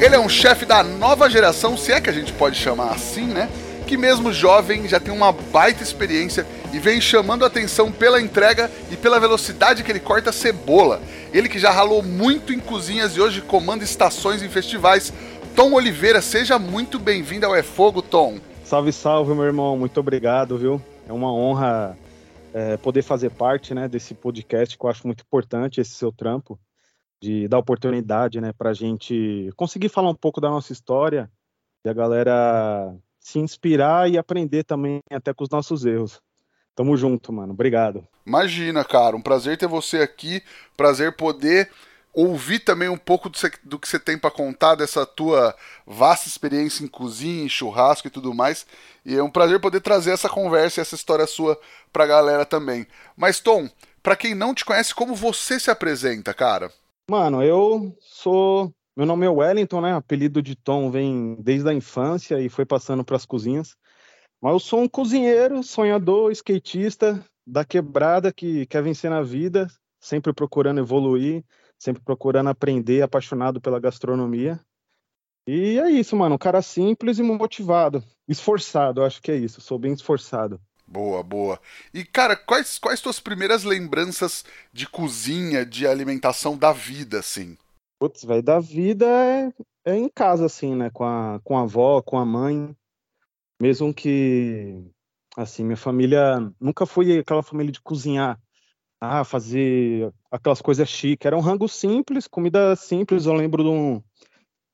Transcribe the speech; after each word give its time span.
Ele 0.00 0.16
é 0.16 0.18
um 0.18 0.28
chefe 0.28 0.66
da 0.66 0.82
nova 0.82 1.30
geração, 1.30 1.76
se 1.76 1.92
é 1.92 2.00
que 2.00 2.10
a 2.10 2.12
gente 2.12 2.32
pode 2.32 2.56
chamar 2.56 2.90
assim, 2.90 3.26
né? 3.26 3.48
Que 3.86 3.96
mesmo 3.96 4.32
jovem 4.32 4.88
já 4.88 4.98
tem 4.98 5.14
uma 5.14 5.30
baita 5.32 5.82
experiência 5.82 6.46
e 6.72 6.78
vem 6.78 7.00
chamando 7.00 7.44
atenção 7.44 7.92
pela 7.92 8.20
entrega 8.20 8.70
e 8.90 8.96
pela 8.96 9.20
velocidade 9.20 9.82
que 9.82 9.92
ele 9.92 10.00
corta 10.00 10.32
cebola. 10.32 11.00
Ele 11.32 11.48
que 11.48 11.58
já 11.58 11.70
ralou 11.70 12.02
muito 12.02 12.52
em 12.52 12.58
cozinhas 12.58 13.16
e 13.16 13.20
hoje 13.20 13.40
comanda 13.40 13.84
estações 13.84 14.42
em 14.42 14.48
festivais. 14.48 15.12
Tom 15.54 15.72
Oliveira, 15.72 16.20
seja 16.20 16.58
muito 16.58 16.98
bem-vindo 16.98 17.46
ao 17.46 17.54
É 17.54 17.62
Fogo, 17.62 18.02
Tom. 18.02 18.38
Salve, 18.64 18.92
salve, 18.92 19.32
meu 19.32 19.44
irmão. 19.44 19.78
Muito 19.78 20.00
obrigado, 20.00 20.58
viu? 20.58 20.82
É 21.08 21.12
uma 21.12 21.32
honra 21.32 21.96
é, 22.52 22.76
poder 22.76 23.02
fazer 23.02 23.30
parte 23.30 23.74
né, 23.74 23.88
desse 23.88 24.14
podcast 24.14 24.76
que 24.76 24.84
eu 24.84 24.90
acho 24.90 25.06
muito 25.06 25.22
importante, 25.22 25.80
esse 25.80 25.92
seu 25.92 26.10
trampo, 26.10 26.58
de 27.24 27.48
dar 27.48 27.58
oportunidade 27.58 28.40
né, 28.40 28.52
para 28.52 28.70
a 28.70 28.74
gente 28.74 29.50
conseguir 29.56 29.88
falar 29.88 30.10
um 30.10 30.14
pouco 30.14 30.40
da 30.40 30.50
nossa 30.50 30.72
história 30.72 31.30
e 31.84 31.88
a 31.88 31.92
galera 31.92 32.94
se 33.18 33.38
inspirar 33.38 34.10
e 34.10 34.18
aprender 34.18 34.64
também 34.64 35.00
até 35.10 35.32
com 35.32 35.42
os 35.42 35.50
nossos 35.50 35.86
erros. 35.86 36.20
Tamo 36.74 36.96
junto, 36.96 37.32
mano. 37.32 37.54
Obrigado. 37.54 38.06
Imagina, 38.26 38.84
cara. 38.84 39.16
Um 39.16 39.22
prazer 39.22 39.56
ter 39.56 39.66
você 39.66 39.98
aqui. 39.98 40.42
Prazer 40.76 41.16
poder 41.16 41.70
ouvir 42.12 42.58
também 42.58 42.88
um 42.88 42.98
pouco 42.98 43.30
do 43.62 43.78
que 43.78 43.88
você 43.88 43.98
tem 43.98 44.18
para 44.18 44.30
contar 44.30 44.74
dessa 44.74 45.06
tua 45.06 45.54
vasta 45.86 46.28
experiência 46.28 46.84
em 46.84 46.88
cozinha, 46.88 47.44
em 47.44 47.48
churrasco 47.48 48.08
e 48.08 48.10
tudo 48.10 48.34
mais. 48.34 48.66
E 49.04 49.16
é 49.16 49.22
um 49.22 49.30
prazer 49.30 49.60
poder 49.60 49.80
trazer 49.80 50.10
essa 50.10 50.28
conversa 50.28 50.80
e 50.80 50.82
essa 50.82 50.94
história 50.94 51.26
sua 51.26 51.58
pra 51.92 52.06
galera 52.06 52.44
também. 52.44 52.86
Mas 53.16 53.40
Tom, 53.40 53.68
para 54.02 54.16
quem 54.16 54.34
não 54.34 54.54
te 54.54 54.64
conhece, 54.64 54.94
como 54.94 55.14
você 55.14 55.58
se 55.58 55.70
apresenta, 55.70 56.34
cara? 56.34 56.70
Mano, 57.10 57.42
eu 57.42 57.94
sou 58.00 58.74
meu 58.96 59.04
nome 59.04 59.26
é 59.26 59.28
Wellington, 59.28 59.80
né? 59.80 59.92
Apelido 59.92 60.40
de 60.40 60.54
Tom 60.54 60.90
vem 60.90 61.36
desde 61.40 61.68
a 61.68 61.74
infância 61.74 62.40
e 62.40 62.48
foi 62.48 62.64
passando 62.64 63.04
para 63.04 63.16
as 63.16 63.26
cozinhas. 63.26 63.76
Mas 64.40 64.52
eu 64.52 64.60
sou 64.60 64.80
um 64.80 64.88
cozinheiro, 64.88 65.62
sonhador, 65.62 66.30
skatista 66.30 67.24
da 67.46 67.64
quebrada 67.64 68.32
que 68.32 68.66
quer 68.66 68.82
vencer 68.82 69.10
na 69.10 69.20
vida, 69.20 69.66
sempre 70.00 70.32
procurando 70.32 70.78
evoluir, 70.78 71.44
sempre 71.76 72.02
procurando 72.02 72.50
aprender, 72.50 73.02
apaixonado 73.02 73.60
pela 73.60 73.80
gastronomia. 73.80 74.60
E 75.46 75.78
é 75.78 75.90
isso, 75.90 76.16
mano. 76.16 76.36
Um 76.36 76.38
cara 76.38 76.62
simples 76.62 77.18
e 77.18 77.22
motivado, 77.22 78.02
esforçado, 78.28 79.02
acho 79.02 79.20
que 79.20 79.32
é 79.32 79.36
isso. 79.36 79.60
Sou 79.60 79.78
bem 79.78 79.92
esforçado. 79.92 80.60
Boa, 80.86 81.22
boa. 81.22 81.58
E, 81.92 82.04
cara, 82.04 82.36
quais, 82.36 82.78
quais 82.78 83.00
tuas 83.00 83.18
primeiras 83.18 83.64
lembranças 83.64 84.44
de 84.72 84.86
cozinha, 84.86 85.64
de 85.64 85.86
alimentação 85.86 86.56
da 86.56 86.72
vida, 86.72 87.20
assim? 87.20 87.56
Putz, 87.98 88.24
velho, 88.24 88.42
da 88.42 88.60
vida 88.60 89.06
é, 89.06 89.52
é 89.86 89.96
em 89.96 90.08
casa, 90.08 90.46
assim, 90.46 90.74
né? 90.74 90.90
Com 90.90 91.04
a, 91.04 91.40
com 91.42 91.56
a 91.56 91.62
avó, 91.62 92.02
com 92.02 92.18
a 92.18 92.24
mãe. 92.24 92.76
Mesmo 93.60 93.94
que, 93.94 94.84
assim, 95.36 95.64
minha 95.64 95.76
família 95.76 96.52
nunca 96.60 96.84
foi 96.84 97.18
aquela 97.18 97.42
família 97.42 97.72
de 97.72 97.80
cozinhar, 97.80 98.38
ah, 99.00 99.24
fazer 99.24 100.12
aquelas 100.30 100.60
coisas 100.60 100.88
chiques. 100.88 101.24
Era 101.24 101.36
um 101.36 101.40
rango 101.40 101.68
simples, 101.68 102.28
comida 102.28 102.76
simples. 102.76 103.24
Eu 103.24 103.32
lembro 103.32 103.62
de 103.62 103.70
um. 103.70 104.02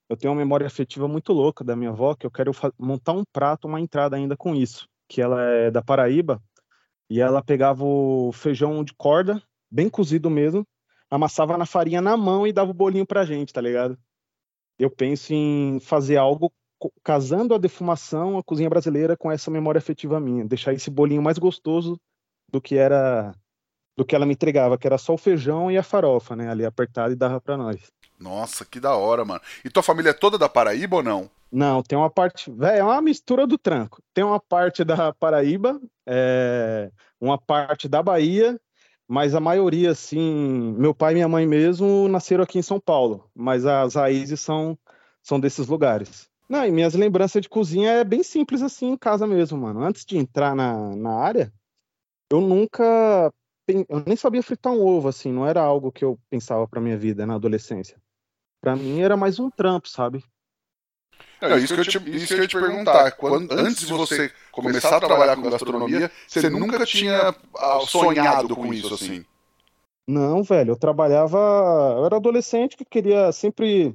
Eu 0.08 0.16
tenho 0.16 0.32
uma 0.32 0.40
memória 0.40 0.66
afetiva 0.66 1.06
muito 1.06 1.32
louca 1.32 1.62
da 1.62 1.76
minha 1.76 1.90
avó, 1.90 2.16
que 2.16 2.26
eu 2.26 2.30
quero 2.32 2.50
montar 2.76 3.12
um 3.12 3.22
prato, 3.32 3.68
uma 3.68 3.80
entrada 3.80 4.16
ainda 4.16 4.36
com 4.36 4.56
isso. 4.56 4.89
Que 5.10 5.20
ela 5.20 5.42
é 5.42 5.72
da 5.72 5.82
Paraíba, 5.82 6.40
e 7.10 7.20
ela 7.20 7.42
pegava 7.42 7.84
o 7.84 8.30
feijão 8.32 8.84
de 8.84 8.94
corda, 8.94 9.42
bem 9.68 9.90
cozido 9.90 10.30
mesmo, 10.30 10.64
amassava 11.10 11.58
na 11.58 11.66
farinha 11.66 12.00
na 12.00 12.16
mão 12.16 12.46
e 12.46 12.52
dava 12.52 12.70
o 12.70 12.74
bolinho 12.74 13.04
pra 13.04 13.24
gente, 13.24 13.52
tá 13.52 13.60
ligado? 13.60 13.98
Eu 14.78 14.88
penso 14.88 15.34
em 15.34 15.80
fazer 15.80 16.16
algo 16.16 16.52
casando 17.02 17.56
a 17.56 17.58
defumação, 17.58 18.38
a 18.38 18.42
cozinha 18.44 18.70
brasileira 18.70 19.16
com 19.16 19.32
essa 19.32 19.50
memória 19.50 19.80
afetiva 19.80 20.20
minha, 20.20 20.44
deixar 20.44 20.72
esse 20.72 20.88
bolinho 20.88 21.20
mais 21.20 21.38
gostoso 21.38 22.00
do 22.48 22.60
que 22.60 22.76
era 22.76 23.34
do 23.96 24.04
que 24.04 24.14
ela 24.14 24.24
me 24.24 24.32
entregava, 24.32 24.78
que 24.78 24.86
era 24.86 24.96
só 24.96 25.14
o 25.14 25.18
feijão 25.18 25.70
e 25.72 25.76
a 25.76 25.82
farofa, 25.82 26.36
né, 26.36 26.48
ali 26.48 26.64
apertado 26.64 27.12
e 27.12 27.16
dava 27.16 27.40
para 27.40 27.56
nós. 27.56 27.92
Nossa, 28.18 28.64
que 28.64 28.78
da 28.78 28.94
hora, 28.94 29.24
mano. 29.24 29.40
E 29.64 29.68
tua 29.68 29.82
família 29.82 30.10
é 30.10 30.14
toda 30.14 30.38
da 30.38 30.48
Paraíba 30.48 30.96
ou 30.96 31.02
não? 31.02 31.28
Não, 31.52 31.82
tem 31.82 31.98
uma 31.98 32.10
parte, 32.10 32.50
velho, 32.50 32.78
é 32.78 32.84
uma 32.84 33.02
mistura 33.02 33.46
do 33.46 33.58
tranco. 33.58 34.00
Tem 34.14 34.22
uma 34.22 34.38
parte 34.38 34.84
da 34.84 35.12
Paraíba, 35.12 35.80
é, 36.06 36.90
uma 37.20 37.36
parte 37.36 37.88
da 37.88 38.02
Bahia, 38.02 38.60
mas 39.08 39.34
a 39.34 39.40
maioria, 39.40 39.90
assim, 39.90 40.72
meu 40.78 40.94
pai 40.94 41.12
e 41.12 41.14
minha 41.16 41.28
mãe 41.28 41.46
mesmo 41.46 42.06
nasceram 42.08 42.44
aqui 42.44 42.58
em 42.58 42.62
São 42.62 42.78
Paulo, 42.78 43.28
mas 43.34 43.66
as 43.66 43.96
raízes 43.96 44.40
são, 44.40 44.78
são 45.22 45.40
desses 45.40 45.66
lugares. 45.66 46.28
Não, 46.48 46.64
e 46.64 46.70
minhas 46.70 46.94
lembranças 46.94 47.42
de 47.42 47.48
cozinha 47.48 47.90
é 47.90 48.04
bem 48.04 48.22
simples 48.22 48.62
assim 48.62 48.88
em 48.92 48.96
casa 48.96 49.26
mesmo, 49.26 49.58
mano. 49.58 49.82
Antes 49.82 50.04
de 50.04 50.16
entrar 50.18 50.54
na, 50.54 50.94
na 50.96 51.14
área, 51.14 51.52
eu 52.30 52.40
nunca. 52.40 53.32
Eu 53.68 54.02
nem 54.06 54.16
sabia 54.16 54.42
fritar 54.42 54.72
um 54.72 54.82
ovo, 54.84 55.08
assim, 55.08 55.32
não 55.32 55.46
era 55.46 55.60
algo 55.60 55.92
que 55.92 56.04
eu 56.04 56.18
pensava 56.28 56.66
pra 56.66 56.80
minha 56.80 56.98
vida 56.98 57.24
na 57.26 57.36
adolescência. 57.36 58.00
Pra 58.60 58.76
mim 58.76 59.00
era 59.00 59.16
mais 59.16 59.38
um 59.38 59.50
trampo, 59.50 59.88
sabe? 59.88 60.24
Não, 61.40 61.58
isso, 61.58 61.74
que 61.74 61.80
eu, 61.80 61.84
te, 61.84 62.10
isso 62.10 62.26
que 62.26 62.34
eu 62.34 62.42
ia 62.42 62.48
te 62.48 62.58
perguntar. 62.58 63.10
Quando, 63.12 63.50
antes 63.52 63.86
de 63.86 63.92
você 63.92 64.30
começar 64.52 64.96
a 64.96 65.00
trabalhar 65.00 65.36
com 65.36 65.50
gastronomia, 65.50 66.10
você 66.26 66.50
nunca 66.50 66.84
tinha 66.84 67.34
ah, 67.56 67.80
sonhado 67.86 68.54
com 68.54 68.72
isso, 68.72 68.94
assim? 68.94 69.24
Não, 70.06 70.42
velho, 70.42 70.72
eu 70.72 70.76
trabalhava. 70.76 71.38
Eu 71.96 72.06
era 72.06 72.16
adolescente 72.16 72.76
que 72.76 72.84
queria 72.84 73.32
sempre 73.32 73.94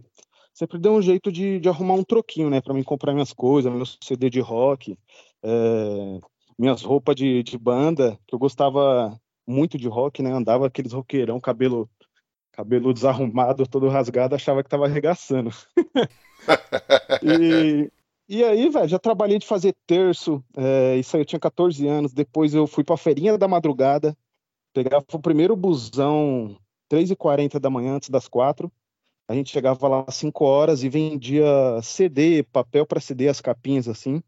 sempre 0.56 0.80
deu 0.80 0.94
um 0.94 1.02
jeito 1.02 1.30
de, 1.32 1.60
de 1.60 1.68
arrumar 1.68 1.96
um 1.96 2.04
troquinho, 2.04 2.50
né, 2.50 2.62
para 2.62 2.74
mim 2.74 2.82
comprar 2.82 3.12
minhas 3.12 3.34
coisas, 3.34 3.72
meus 3.72 3.98
CD 4.02 4.30
de 4.30 4.40
rock, 4.40 4.98
é, 5.44 6.20
minhas 6.58 6.82
roupas 6.82 7.14
de, 7.14 7.44
de 7.44 7.58
banda, 7.58 8.18
que 8.26 8.34
eu 8.34 8.40
gostava 8.40 9.20
muito 9.46 9.78
de 9.78 9.90
rock, 9.90 10.24
né, 10.24 10.32
andava 10.32 10.66
aqueles 10.66 10.94
roqueirão, 10.94 11.42
cabelo 11.42 11.90
cabelo 12.56 12.94
desarrumado, 12.94 13.68
todo 13.68 13.90
rasgado, 13.90 14.34
achava 14.34 14.64
que 14.64 14.70
tava 14.70 14.86
arregaçando. 14.86 15.52
e, 17.22 17.92
e 18.30 18.44
aí, 18.44 18.70
velho, 18.70 18.88
já 18.88 18.98
trabalhei 18.98 19.38
de 19.38 19.46
fazer 19.46 19.76
terço, 19.86 20.44
é, 20.56 20.96
isso 20.96 21.16
aí 21.16 21.22
eu 21.22 21.26
tinha 21.26 21.40
14 21.40 21.86
anos, 21.86 22.14
depois 22.14 22.54
eu 22.54 22.66
fui 22.66 22.84
pra 22.84 22.96
feirinha 22.96 23.38
da 23.38 23.48
madrugada, 23.48 24.18
pegava 24.74 25.06
o 25.12 25.20
primeiro 25.20 25.56
busão 25.56 26.58
3h40 26.90 27.60
da 27.60 27.70
manhã, 27.70 27.96
antes 27.96 28.10
das 28.10 28.28
quatro, 28.28 28.72
a 29.28 29.34
gente 29.34 29.52
chegava 29.52 29.88
lá 29.88 30.06
às 30.08 30.16
5 30.16 30.46
horas 30.46 30.84
e 30.84 30.90
vendia 30.90 31.46
CD, 31.84 32.44
papel 32.44 32.86
para 32.86 33.02
CD, 33.02 33.28
as 33.28 33.42
capinhas 33.42 33.88
assim. 33.88 34.22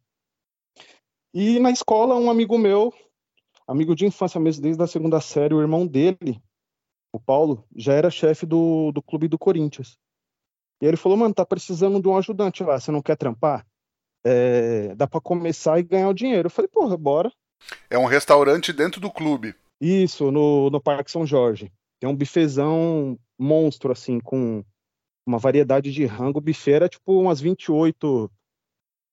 E 1.33 1.59
na 1.59 1.71
escola, 1.71 2.15
um 2.15 2.29
amigo 2.29 2.57
meu, 2.57 2.93
amigo 3.67 3.95
de 3.95 4.05
infância 4.05 4.39
mesmo, 4.39 4.63
desde 4.63 4.81
a 4.81 4.87
segunda 4.87 5.21
série, 5.21 5.53
o 5.53 5.61
irmão 5.61 5.85
dele, 5.85 6.41
o 7.11 7.19
Paulo, 7.19 7.65
já 7.75 7.93
era 7.93 8.09
chefe 8.09 8.45
do, 8.45 8.91
do 8.91 9.01
clube 9.01 9.27
do 9.27 9.37
Corinthians. 9.37 9.97
E 10.81 10.85
ele 10.85 10.97
falou, 10.97 11.17
mano, 11.17 11.33
tá 11.33 11.45
precisando 11.45 12.01
de 12.01 12.07
um 12.07 12.17
ajudante 12.17 12.63
lá, 12.63 12.79
você 12.79 12.91
não 12.91 13.01
quer 13.01 13.15
trampar? 13.15 13.65
É, 14.25 14.93
dá 14.95 15.07
para 15.07 15.21
começar 15.21 15.79
e 15.79 15.83
ganhar 15.83 16.09
o 16.09 16.13
dinheiro. 16.13 16.47
Eu 16.47 16.51
falei, 16.51 16.67
porra, 16.67 16.97
bora. 16.97 17.31
É 17.89 17.97
um 17.97 18.05
restaurante 18.05 18.73
dentro 18.73 18.99
do 18.99 19.09
clube. 19.09 19.55
Isso, 19.79 20.31
no, 20.31 20.69
no 20.69 20.81
Parque 20.81 21.11
São 21.11 21.25
Jorge. 21.25 21.71
Tem 21.99 22.09
um 22.09 22.15
bifezão 22.15 23.17
monstro, 23.39 23.91
assim, 23.91 24.19
com 24.19 24.63
uma 25.25 25.37
variedade 25.37 25.91
de 25.91 26.05
rango. 26.05 26.39
O 26.39 26.41
buffet 26.41 26.73
era 26.73 26.89
tipo 26.89 27.19
umas 27.19 27.39
28, 27.39 28.29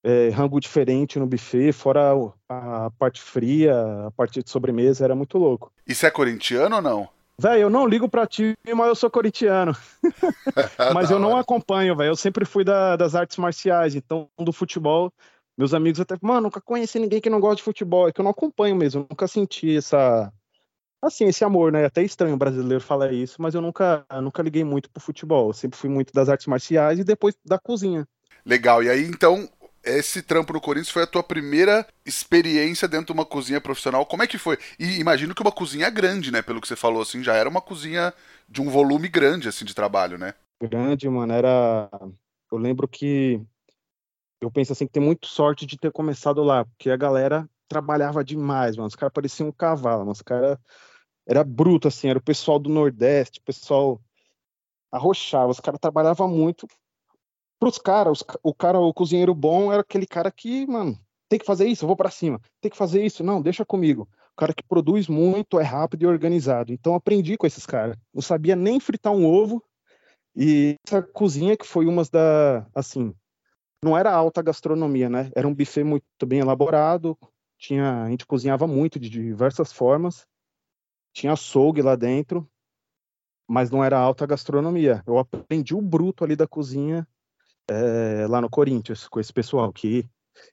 é, 0.05 0.29
rango 0.29 0.61
diferente 0.61 1.19
no 1.19 1.27
buffet, 1.27 1.73
fora 1.73 2.13
a, 2.49 2.87
a 2.87 2.91
parte 2.93 3.21
fria, 3.21 4.07
a 4.07 4.11
parte 4.11 4.43
de 4.43 4.51
sobremesa, 4.51 5.05
era 5.05 5.15
muito 5.15 5.39
louco. 5.39 5.73
Você 5.87 6.07
é 6.07 6.11
corintiano 6.11 6.77
ou 6.77 6.83
não? 6.83 7.09
Velho, 7.39 7.63
eu 7.63 7.71
não 7.71 7.87
ligo 7.87 8.09
pra 8.09 8.27
ti, 8.27 8.55
mas 8.75 8.87
eu 8.87 8.95
sou 8.95 9.11
corintiano. 9.11 9.77
mas 10.95 11.11
eu 11.11 11.19
não 11.19 11.37
acompanho, 11.37 11.97
velho. 11.97 12.11
Eu 12.11 12.17
sempre 12.17 12.45
fui 12.45 12.63
da, 12.63 12.97
das 12.97 13.15
artes 13.15 13.37
marciais, 13.39 13.95
então 13.95 14.29
do 14.39 14.53
futebol. 14.53 15.13
Meus 15.57 15.75
amigos 15.75 16.01
até, 16.01 16.17
mano, 16.21 16.43
nunca 16.43 16.61
conheci 16.61 16.99
ninguém 16.99 17.21
que 17.21 17.31
não 17.31 17.41
gosta 17.41 17.57
de 17.57 17.63
futebol. 17.63 18.09
É 18.09 18.13
que 18.13 18.21
eu 18.21 18.25
não 18.25 18.31
acompanho 18.31 18.77
mesmo, 18.77 19.03
eu 19.03 19.07
nunca 19.11 19.27
senti 19.27 19.77
essa. 19.77 20.33
Assim, 21.03 21.27
esse 21.27 21.45
amor, 21.45 21.71
né? 21.71 21.83
É 21.83 21.87
até 21.87 22.03
estranho 22.03 22.35
o 22.35 22.39
brasileiro 22.39 22.83
falar 22.83 23.13
isso, 23.13 23.43
mas 23.43 23.55
eu 23.55 23.61
nunca, 23.61 24.07
nunca 24.23 24.43
liguei 24.43 24.65
muito 24.65 24.89
pro 24.91 25.03
futebol. 25.03 25.49
Eu 25.49 25.53
sempre 25.53 25.79
fui 25.79 25.91
muito 25.91 26.15
das 26.15 26.29
artes 26.29 26.47
marciais 26.47 26.99
e 26.99 27.05
depois 27.05 27.35
da 27.45 27.59
cozinha. 27.59 28.07
Legal. 28.47 28.83
E 28.83 28.89
aí, 28.89 29.05
então, 29.05 29.49
esse 29.85 30.23
trampo 30.23 30.53
no 30.53 30.61
Corinthians 30.61 30.91
foi 30.91 31.03
a 31.03 31.07
tua 31.07 31.23
primeira 31.23 31.87
experiência 32.05 32.89
dentro 32.89 33.07
de 33.07 33.13
uma 33.13 33.25
cozinha 33.25 33.61
profissional. 33.61 34.07
Como 34.07 34.23
é 34.23 34.27
que 34.27 34.39
foi? 34.39 34.59
E 34.79 34.99
imagino 34.99 35.35
que 35.35 35.43
uma 35.43 35.53
cozinha 35.53 35.91
grande, 35.91 36.31
né? 36.31 36.43
Pelo 36.43 36.61
que 36.61 36.69
você 36.69 36.77
falou, 36.77 37.03
assim, 37.03 37.23
já 37.23 37.35
era 37.35 37.49
uma 37.49 37.61
cozinha 37.61 38.13
de 38.49 38.61
um 38.61 38.71
volume 38.71 39.09
grande, 39.09 39.49
assim, 39.49 39.65
de 39.65 39.75
trabalho, 39.75 40.19
né? 40.19 40.35
Grande, 40.61 41.09
mano. 41.09 41.33
Era. 41.33 41.91
Eu 42.51 42.59
lembro 42.59 42.89
que. 42.89 43.41
Eu 44.41 44.51
penso 44.51 44.73
assim 44.73 44.87
que 44.87 44.93
tem 44.93 45.03
muito 45.03 45.27
sorte 45.27 45.65
de 45.65 45.79
ter 45.79 45.91
começado 45.91 46.43
lá, 46.43 46.65
porque 46.65 46.91
a 46.91 46.97
galera 46.97 47.49
trabalhava 47.69 48.23
demais, 48.25 48.77
mano. 48.77 48.89
Os 48.89 48.95
caras 48.95 49.13
pareciam 49.13 49.49
um 49.49 49.53
cavalo, 49.53 50.01
mano. 50.01 50.13
Os 50.13 50.23
caras. 50.23 50.59
Era 51.27 51.43
bruto, 51.43 51.89
assim, 51.89 52.09
era 52.09 52.19
o 52.19 52.23
pessoal 52.23 52.59
do 52.59 52.69
Nordeste, 52.69 53.41
o 53.41 53.43
pessoal 53.43 53.99
arrochava, 54.93 55.51
os 55.51 55.59
caras 55.59 55.81
trabalhavam 55.81 56.29
muito 56.29 56.69
pros 57.65 57.79
caras, 57.79 58.23
o 58.43 58.53
cara, 58.53 58.79
o 58.79 58.93
cozinheiro 58.93 59.35
bom 59.35 59.73
era 59.73 59.81
aquele 59.81 60.07
cara 60.07 60.31
que, 60.31 60.67
mano, 60.67 61.01
tem 61.31 61.39
que 61.39 61.47
fazer 61.47 61.67
isso, 61.67 61.83
eu 61.83 61.87
vou 61.87 61.97
para 61.97 62.11
cima. 62.11 62.39
Tem 62.61 62.71
que 62.71 62.77
fazer 62.77 63.03
isso, 63.03 63.25
não, 63.25 63.41
deixa 63.41 63.65
comigo. 63.65 64.07
O 64.33 64.37
cara 64.37 64.53
que 64.53 64.63
produz 64.63 65.09
muito, 65.09 65.59
é 65.59 65.63
rápido 65.63 66.03
e 66.03 66.07
organizado. 66.07 66.75
Então 66.75 66.95
aprendi 66.95 67.39
com 67.39 67.47
esses 67.47 67.65
caras. 67.65 67.97
Não 68.13 68.21
sabia 68.21 68.55
nem 68.55 68.79
fritar 68.79 69.15
um 69.15 69.25
ovo. 69.25 69.65
E 70.37 70.77
essa 70.87 71.03
cozinha 71.03 71.57
que 71.57 71.67
foi 71.67 71.87
uma 71.87 72.03
da, 72.05 72.67
assim, 72.75 73.15
não 73.83 73.97
era 73.97 74.13
alta 74.13 74.43
gastronomia, 74.43 75.09
né? 75.09 75.31
Era 75.35 75.49
um 75.49 75.55
buffet 75.55 75.85
muito 75.85 76.05
bem 76.27 76.41
elaborado. 76.41 77.17
Tinha, 77.57 78.03
a 78.03 78.11
gente 78.11 78.27
cozinhava 78.27 78.67
muito 78.67 79.01
de 79.01 79.09
diversas 79.09 79.73
formas. 79.73 80.27
Tinha 81.15 81.33
açougue 81.33 81.81
lá 81.81 81.97
dentro, 81.97 82.47
mas 83.49 83.71
não 83.71 83.83
era 83.83 83.99
alta 83.99 84.27
gastronomia. 84.27 85.03
Eu 85.07 85.17
aprendi 85.17 85.75
o 85.75 85.81
bruto 85.81 86.25
ali 86.25 86.37
da 86.37 86.47
cozinha 86.47 87.09
é, 87.69 88.27
lá 88.29 88.41
no 88.41 88.51
Corinthians, 88.51 89.09
com 89.09 89.21
esse 89.21 89.33
pessoal, 89.33 89.73
que 89.73 90.09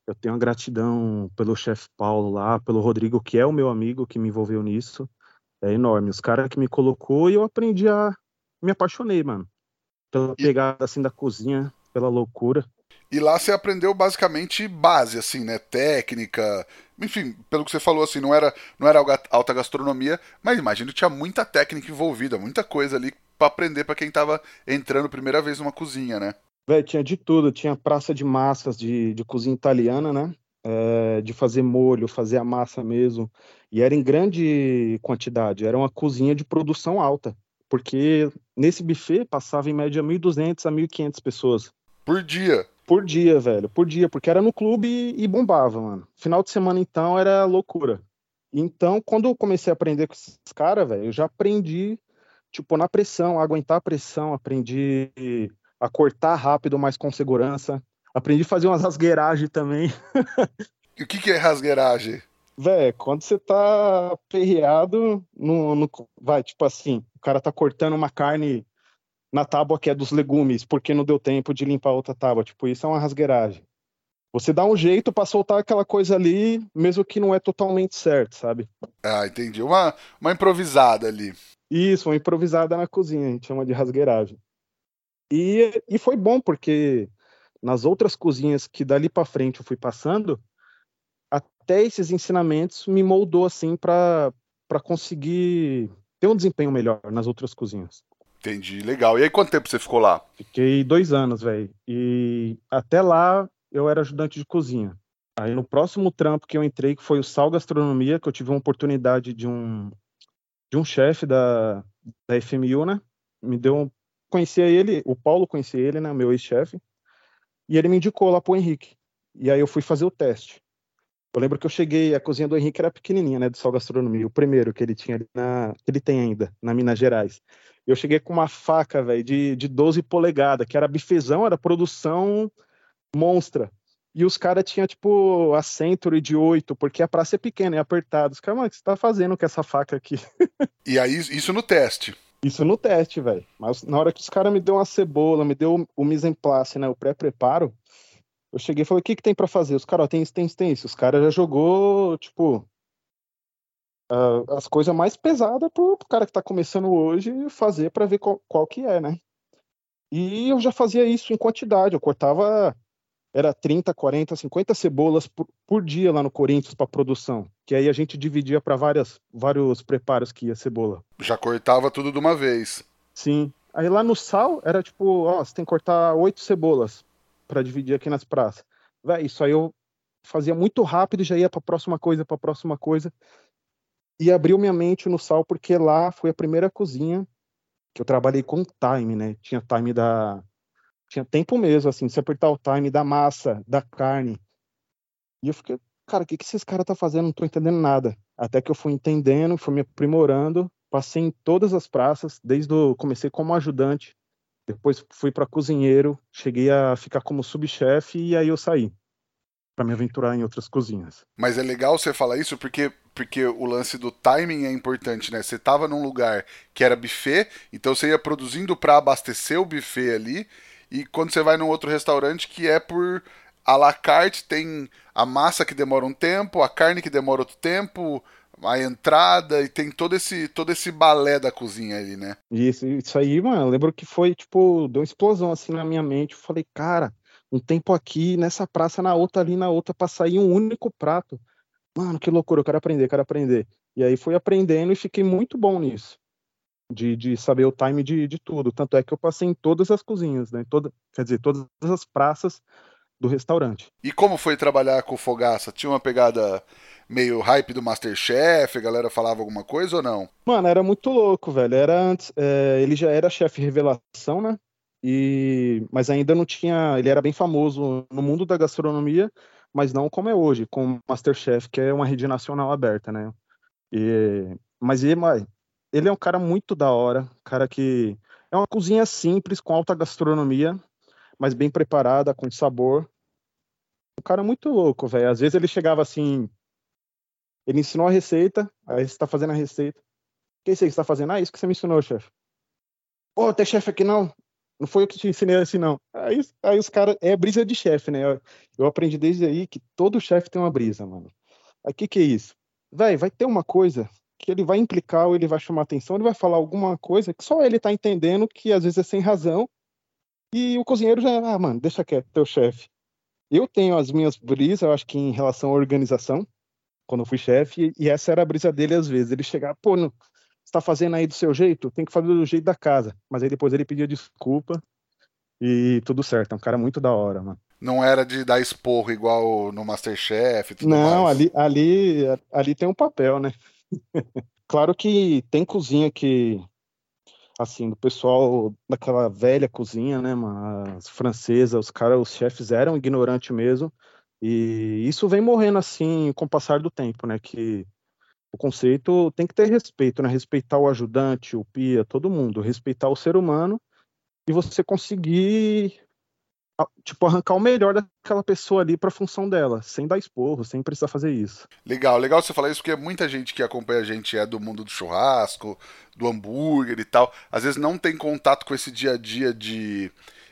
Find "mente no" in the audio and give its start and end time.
184.74-185.18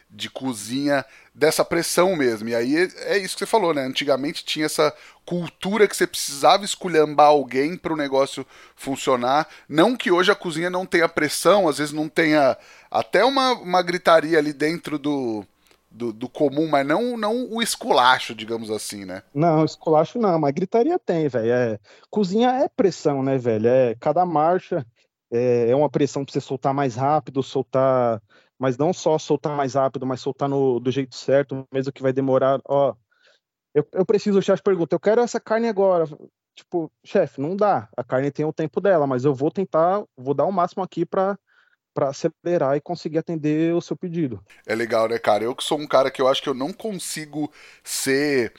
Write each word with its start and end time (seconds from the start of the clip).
de 0.10 0.30
cozinha 0.30 1.06
dessa 1.36 1.64
pressão 1.64 2.16
mesmo. 2.16 2.50
E 2.50 2.56
aí 2.56 2.76
é 2.76 3.18
isso 3.18 3.36
que 3.36 3.40
você 3.40 3.46
falou, 3.46 3.74
né? 3.74 3.86
Antigamente 3.86 4.44
tinha 4.44 4.66
essa 4.66 4.94
cultura 5.24 5.88
que 5.88 5.96
você 5.96 6.08
precisava 6.08 6.66
esculhambar 6.66 7.28
alguém 7.28 7.78
para 7.78 7.94
o 7.94 7.98
negócio 7.98 8.46
funcionar. 8.76 9.48
Não 9.68 9.96
que 9.96 10.10
hoje 10.10 10.32
a 10.32 10.36
cozinha 10.36 10.70
não 10.70 10.86
tenha 10.86 11.08
pressão, 11.08 11.68
às 11.68 11.78
vezes 11.78 11.94
não 11.94 12.10
tenha 12.10 12.58
até 12.90 13.24
uma, 13.24 13.52
uma 13.54 13.82
gritaria 13.84 14.40
ali 14.40 14.52
dentro 14.52 14.98
do, 14.98 15.46
do, 15.91 16.13
do, 16.13 16.29
comum, 16.29 16.67
mas 16.67 16.86
não, 16.86 17.17
não 17.17 17.50
o 17.51 17.62
esculacho, 17.62 18.36
digamos 18.36 18.69
assim, 18.69 19.05
né? 19.05 19.24
Não, 19.34 19.65
esculacho 19.65 20.19
não, 20.19 20.39
mas 20.39 20.53
gritaria 20.53 21.00
tem, 21.00 21.27
velho. 21.27 21.51
É, 21.51 21.79
cozinha 22.10 22.50
é 22.51 22.67
pressão, 22.69 23.24
né, 23.24 23.38
velho? 23.38 23.67
É, 23.67 23.96
cada 23.96 24.25
marcha 24.25 24.86
é, 25.31 25.69
é 25.69 25.75
uma 25.75 25.89
pressão 25.89 26.24
para 26.24 26.34
você 26.34 26.41
soltar 26.41 26.74
mais 26.74 26.96
rápido, 26.96 27.41
soltar 27.41 28.22
mas 28.60 28.77
não 28.77 28.91
só 28.91 29.17
soltar 29.17 29.55
mais 29.55 29.75
rápido, 29.75 30.05
mas 30.05 30.19
soltar 30.19 30.50
no, 30.50 30.81
do 30.81 30.91
jeito 30.91 31.15
certo, 31.15 31.65
mesmo 31.74 31.93
que 31.93 32.01
vai 32.01 32.12
demorar. 32.12 32.60
Ó, 32.67 32.93
eu, 33.74 33.88
eu 33.93 34.05
preciso, 34.05 34.39
o 34.39 34.41
chefe 34.41 34.62
pergunta, 34.62 34.93
eu 34.93 35.00
quero 35.00 35.22
essa 35.22 35.39
carne 35.39 35.69
agora. 35.69 36.05
Tipo, 36.53 36.91
chefe, 37.05 37.39
não 37.39 37.55
dá. 37.55 37.88
A 37.96 38.03
carne 38.03 38.29
tem 38.29 38.46
o 38.46 38.51
tempo 38.51 38.81
dela, 38.81 39.08
mas 39.08 39.24
eu 39.24 39.34
vou 39.34 39.50
tentar, 39.50 40.03
vou 40.17 40.34
dar 40.34 40.46
o 40.46 40.51
máximo 40.51 40.84
aqui 40.84 41.05
para 41.05 41.39
para 41.93 42.10
acelerar 42.10 42.75
e 42.75 42.81
conseguir 42.81 43.17
atender 43.17 43.74
o 43.74 43.81
seu 43.81 43.96
pedido. 43.96 44.43
É 44.65 44.75
legal, 44.75 45.08
né, 45.08 45.17
cara? 45.17 45.43
Eu 45.43 45.55
que 45.55 45.63
sou 45.63 45.79
um 45.79 45.88
cara 45.88 46.12
que 46.12 46.22
eu 46.22 46.27
acho 46.27 46.41
que 46.41 46.50
eu 46.50 46.53
não 46.53 46.72
consigo 46.72 47.51
ser 47.84 48.53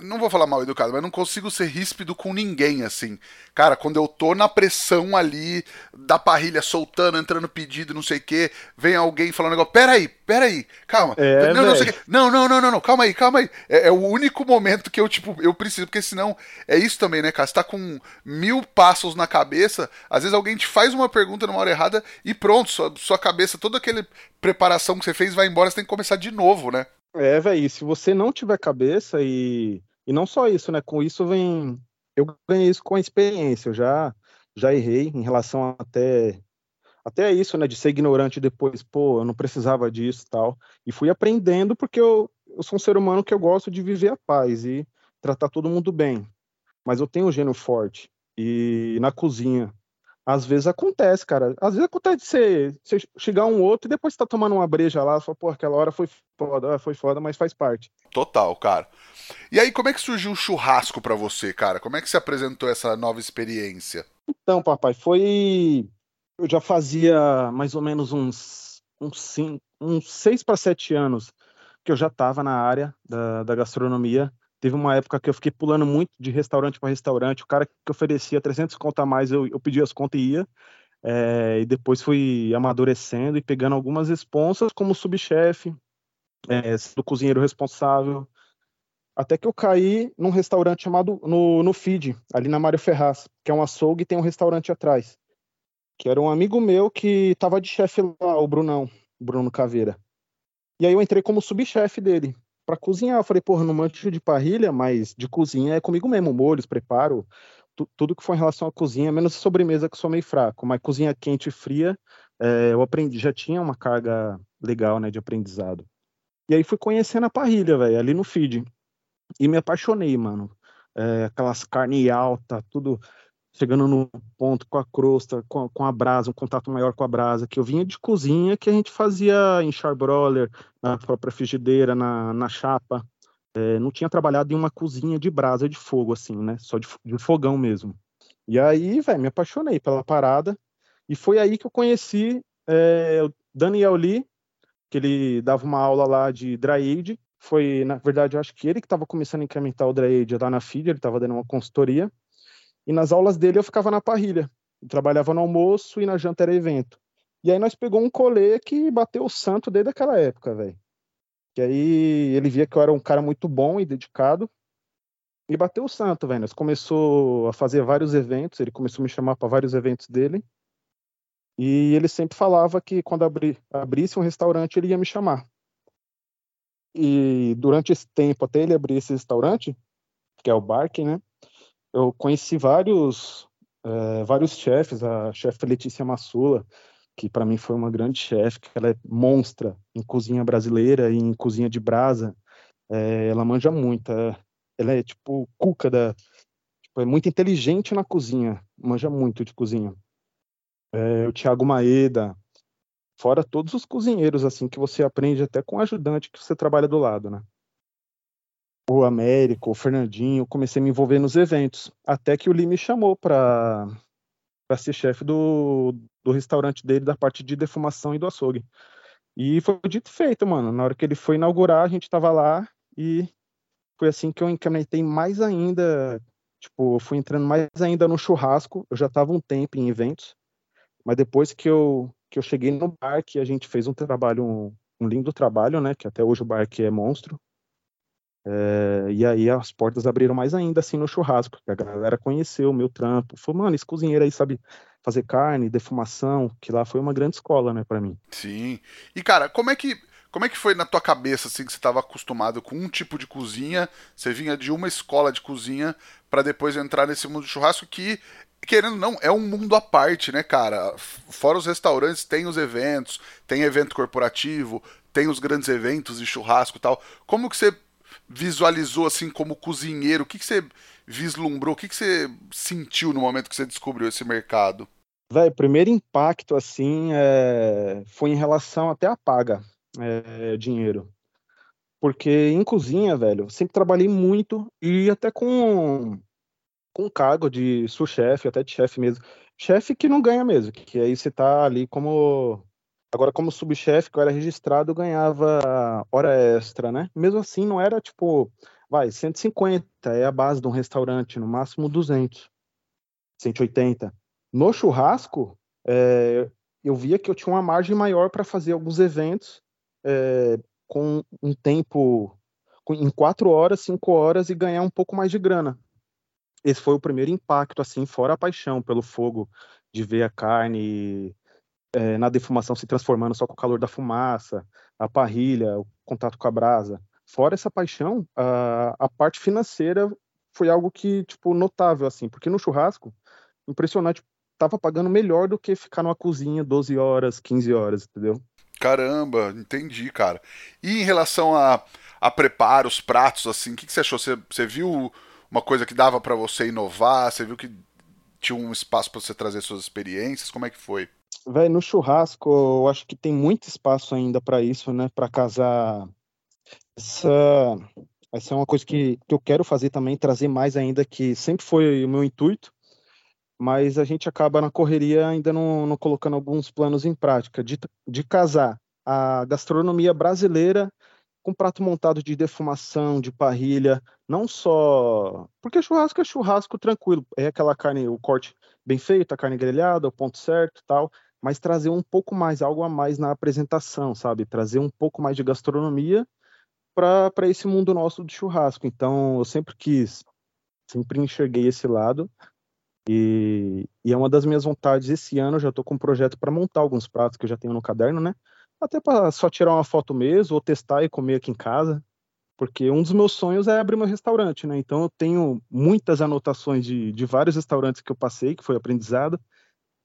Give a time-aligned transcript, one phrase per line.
[0.00, 3.18] não vou falar mal educado, mas não consigo ser ríspido com ninguém, assim.
[3.54, 5.64] Cara, quando eu tô na pressão ali
[5.96, 10.66] da parrilha, soltando, entrando pedido, não sei o quê, vem alguém falando negócio, peraí, peraí,
[10.86, 11.14] calma.
[11.18, 11.74] É, não, não,
[12.06, 13.50] não, não, não, não, não, calma aí, calma aí.
[13.68, 16.36] É, é, o único momento que eu, tipo, eu preciso, porque senão
[16.66, 17.46] é isso também, né, cara?
[17.46, 21.58] Você tá com mil passos na cabeça, às vezes alguém te faz uma pergunta numa
[21.58, 24.06] hora errada e pronto, sua, sua cabeça, toda aquela
[24.40, 26.86] preparação que você fez vai embora, você tem que começar de novo, né?
[27.14, 30.80] É, velho, se você não tiver cabeça e, e não só isso, né?
[30.80, 31.80] Com isso vem.
[32.16, 33.68] Eu ganhei isso com a experiência.
[33.68, 34.14] Eu já,
[34.56, 36.40] já errei em relação até.
[37.04, 37.68] Até isso, né?
[37.68, 40.58] De ser ignorante depois, pô, eu não precisava disso tal.
[40.86, 44.08] E fui aprendendo porque eu, eu sou um ser humano que eu gosto de viver
[44.12, 44.86] a paz e
[45.20, 46.26] tratar todo mundo bem.
[46.84, 48.10] Mas eu tenho um gênio forte.
[48.36, 49.72] E na cozinha,
[50.26, 51.54] às vezes acontece, cara.
[51.60, 55.04] Às vezes acontece você, você chegar um outro e depois você tá tomando uma breja
[55.04, 57.90] lá, fala, pô, aquela hora foi foda, foi foda, mas faz parte.
[58.10, 58.88] Total, cara.
[59.52, 61.78] E aí, como é que surgiu o churrasco para você, cara?
[61.78, 64.06] Como é que se apresentou essa nova experiência?
[64.28, 65.88] Então, papai, foi.
[66.38, 71.32] Eu já fazia mais ou menos uns, uns, cinco, uns seis para sete anos
[71.84, 74.32] que eu já estava na área da, da gastronomia.
[74.64, 77.42] Teve uma época que eu fiquei pulando muito de restaurante para restaurante.
[77.42, 80.48] O cara que oferecia 300 contas a mais, eu, eu pedia as contas e ia.
[81.02, 85.76] É, e depois fui amadurecendo e pegando algumas responsas como subchefe,
[86.48, 88.26] é, do cozinheiro responsável.
[89.14, 93.50] Até que eu caí num restaurante chamado no, no Feed, ali na Mário Ferraz, que
[93.50, 95.18] é um açougue e tem um restaurante atrás.
[95.98, 98.88] Que era um amigo meu que tava de chefe lá, o Brunão,
[99.20, 99.98] Bruno Caveira.
[100.80, 103.18] E aí eu entrei como subchefe dele para cozinhar.
[103.18, 107.26] Eu falei, porra, não manjo de parrilha, mas de cozinha é comigo mesmo, molhos, preparo,
[107.96, 111.14] tudo que for em relação à cozinha, menos sobremesa que sou meio fraco, mas cozinha
[111.14, 111.98] quente e fria,
[112.40, 115.84] é, eu aprendi, já tinha uma carga legal, né, de aprendizado.
[116.48, 118.64] E aí fui conhecendo a parrilha, velho, ali no feed.
[119.40, 120.50] E me apaixonei, mano.
[120.96, 123.00] É, aquelas carne alta, tudo
[123.54, 127.08] chegando no ponto com a crosta, com, com, a brasa, um contato maior com a
[127.08, 130.50] brasa, que eu vinha de cozinha que a gente fazia em charbroiler,
[130.82, 133.06] na própria frigideira, na, na chapa.
[133.56, 136.56] É, não tinha trabalhado em uma cozinha de brasa de fogo, assim, né?
[136.58, 137.96] Só de, de fogão mesmo.
[138.48, 140.58] E aí, velho, me apaixonei pela parada.
[141.08, 144.26] E foi aí que eu conheci é, o Daniel Lee,
[144.90, 147.18] que ele dava uma aula lá de dry.
[147.38, 150.36] Foi, na verdade, eu acho que ele que estava começando a incrementar o dry age
[150.40, 152.10] lá na FID, ele estava dando uma consultoria.
[152.86, 154.50] E nas aulas dele eu ficava na parrilha.
[154.82, 156.98] Eu trabalhava no almoço e na janta era evento.
[157.42, 160.78] E aí nós pegou um colê que bateu o santo desde aquela época, velho.
[161.54, 164.50] Que aí ele via que eu era um cara muito bom e dedicado.
[165.48, 166.40] E bateu o santo, velho.
[166.40, 170.42] Nós começou a fazer vários eventos, ele começou a me chamar para vários eventos dele.
[171.58, 175.46] E ele sempre falava que quando abri, abrisse um restaurante, ele ia me chamar.
[176.94, 179.76] E durante esse tempo, até ele abrir esse restaurante,
[180.42, 181.22] que é o Barking, né?
[181.94, 183.48] Eu conheci vários,
[183.84, 186.66] é, vários chefes, a chefe Letícia Massula,
[187.16, 191.16] que para mim foi uma grande chefe, que ela é monstra em cozinha brasileira e
[191.16, 192.36] em cozinha de brasa.
[192.90, 194.36] É, ela manja muito, é,
[194.76, 196.14] ela é tipo cuca da,
[196.82, 199.94] tipo, é muito inteligente na cozinha, manja muito de cozinha.
[200.92, 202.36] É, o Thiago Maeda,
[203.16, 206.88] fora todos os cozinheiros assim que você aprende até com o ajudante que você trabalha
[206.88, 207.40] do lado, né?
[208.88, 212.76] O Américo, o Fernandinho, comecei a me envolver nos eventos, até que o Lee me
[212.76, 213.88] chamou para
[214.76, 218.62] ser chefe do, do restaurante dele da parte de defumação e do açougue.
[219.36, 220.70] E foi dito e feito, mano.
[220.70, 223.28] Na hora que ele foi inaugurar, a gente tava lá e
[223.98, 226.20] foi assim que eu incrementei mais ainda,
[226.60, 228.86] tipo, fui entrando mais ainda no churrasco.
[228.90, 230.36] Eu já tava um tempo em eventos,
[231.04, 234.44] mas depois que eu que eu cheguei no bar, que a gente fez um trabalho,
[234.44, 235.94] um, um lindo trabalho, né?
[235.94, 237.40] Que até hoje o bar que é monstro.
[238.46, 242.70] É, e aí as portas abriram mais ainda assim no churrasco, que a galera conheceu
[242.70, 243.36] o meu trampo.
[243.36, 244.60] Falou, mano, esse cozinheiro aí sabe
[245.02, 248.16] fazer carne, defumação, que lá foi uma grande escola, né, para mim.
[248.30, 248.78] Sim.
[249.14, 249.96] E cara, como é que
[250.30, 253.16] como é que foi na tua cabeça assim que você estava acostumado com um tipo
[253.16, 255.94] de cozinha, você vinha de uma escola de cozinha
[256.28, 258.18] para depois entrar nesse mundo de churrasco que
[258.66, 260.94] querendo não, é um mundo à parte, né, cara?
[260.96, 266.78] Fora os restaurantes, tem os eventos, tem evento corporativo, tem os grandes eventos de churrasco
[266.78, 267.00] e tal.
[267.26, 267.76] Como que você
[268.28, 270.24] visualizou assim como cozinheiro?
[270.24, 270.64] O que, que você
[271.06, 271.74] vislumbrou?
[271.74, 274.88] O que, que você sentiu no momento que você descobriu esse mercado?
[275.32, 278.04] Véi, primeiro impacto assim é...
[278.06, 279.62] foi em relação até a paga
[279.98, 281.08] é, dinheiro.
[282.00, 286.18] Porque em cozinha, velho, sempre trabalhei muito e até com
[286.92, 289.24] com cargo de sous-chefe, até de chefe mesmo.
[289.58, 292.64] Chefe que não ganha mesmo, que aí você tá ali como
[293.14, 297.08] Agora, como subchefe, que eu era registrado, eu ganhava hora extra, né?
[297.14, 298.50] Mesmo assim, não era tipo,
[298.90, 302.50] vai, 150 é a base de um restaurante, no máximo 200,
[303.40, 304.12] 180.
[304.52, 306.50] No churrasco, é,
[306.82, 309.62] eu via que eu tinha uma margem maior para fazer alguns eventos
[310.04, 312.36] é, com um tempo,
[312.90, 315.78] em quatro horas, cinco horas e ganhar um pouco mais de grana.
[316.64, 319.48] Esse foi o primeiro impacto, assim, fora a paixão pelo fogo,
[319.92, 321.32] de ver a carne
[321.94, 324.66] é, na defumação se transformando só com o calor da fumaça,
[324.98, 327.00] a parrilha, o contato com a brasa.
[327.26, 330.10] Fora essa paixão, a, a parte financeira
[330.54, 333.14] foi algo que, tipo, notável, assim, porque no churrasco,
[333.66, 334.22] impressionante,
[334.58, 338.40] tava pagando melhor do que ficar numa cozinha 12 horas, 15 horas, entendeu?
[338.80, 340.40] Caramba, entendi, cara.
[340.82, 341.82] E em relação a,
[342.20, 344.18] a preparo, os pratos, assim, o que, que você achou?
[344.18, 345.12] Você, você viu
[345.50, 347.30] uma coisa que dava para você inovar?
[347.32, 347.70] Você viu que
[348.40, 350.50] tinha um espaço para você trazer suas experiências?
[350.50, 351.08] Como é que foi?
[351.46, 355.10] No churrasco, eu acho que tem muito espaço ainda para isso, né?
[355.14, 356.08] Para casar.
[356.96, 357.76] Essa,
[358.32, 361.64] essa é uma coisa que, que eu quero fazer também, trazer mais ainda, que sempre
[361.64, 362.72] foi o meu intuito,
[363.58, 367.78] mas a gente acaba na correria ainda não, não colocando alguns planos em prática, de,
[368.08, 370.90] de casar a gastronomia brasileira
[371.42, 375.46] com prato montado de defumação, de parrilha, não só.
[375.60, 380.08] Porque churrasco é churrasco tranquilo, é aquela carne, o corte bem feito, a carne grelhada,
[380.08, 381.10] o ponto certo tal,
[381.44, 384.46] mas trazer um pouco mais, algo a mais na apresentação, sabe?
[384.46, 386.26] Trazer um pouco mais de gastronomia
[386.94, 388.86] para esse mundo nosso de churrasco.
[388.86, 390.24] Então, eu sempre quis,
[390.90, 392.30] sempre enxerguei esse lado.
[393.06, 395.58] E, e é uma das minhas vontades esse ano.
[395.58, 398.22] Já estou com um projeto para montar alguns pratos que eu já tenho no caderno,
[398.22, 398.34] né?
[398.80, 402.02] Até para só tirar uma foto mesmo, ou testar e comer aqui em casa.
[402.56, 404.78] Porque um dos meus sonhos é abrir meu restaurante, né?
[404.78, 409.38] Então eu tenho muitas anotações de, de vários restaurantes que eu passei, que foi aprendizado.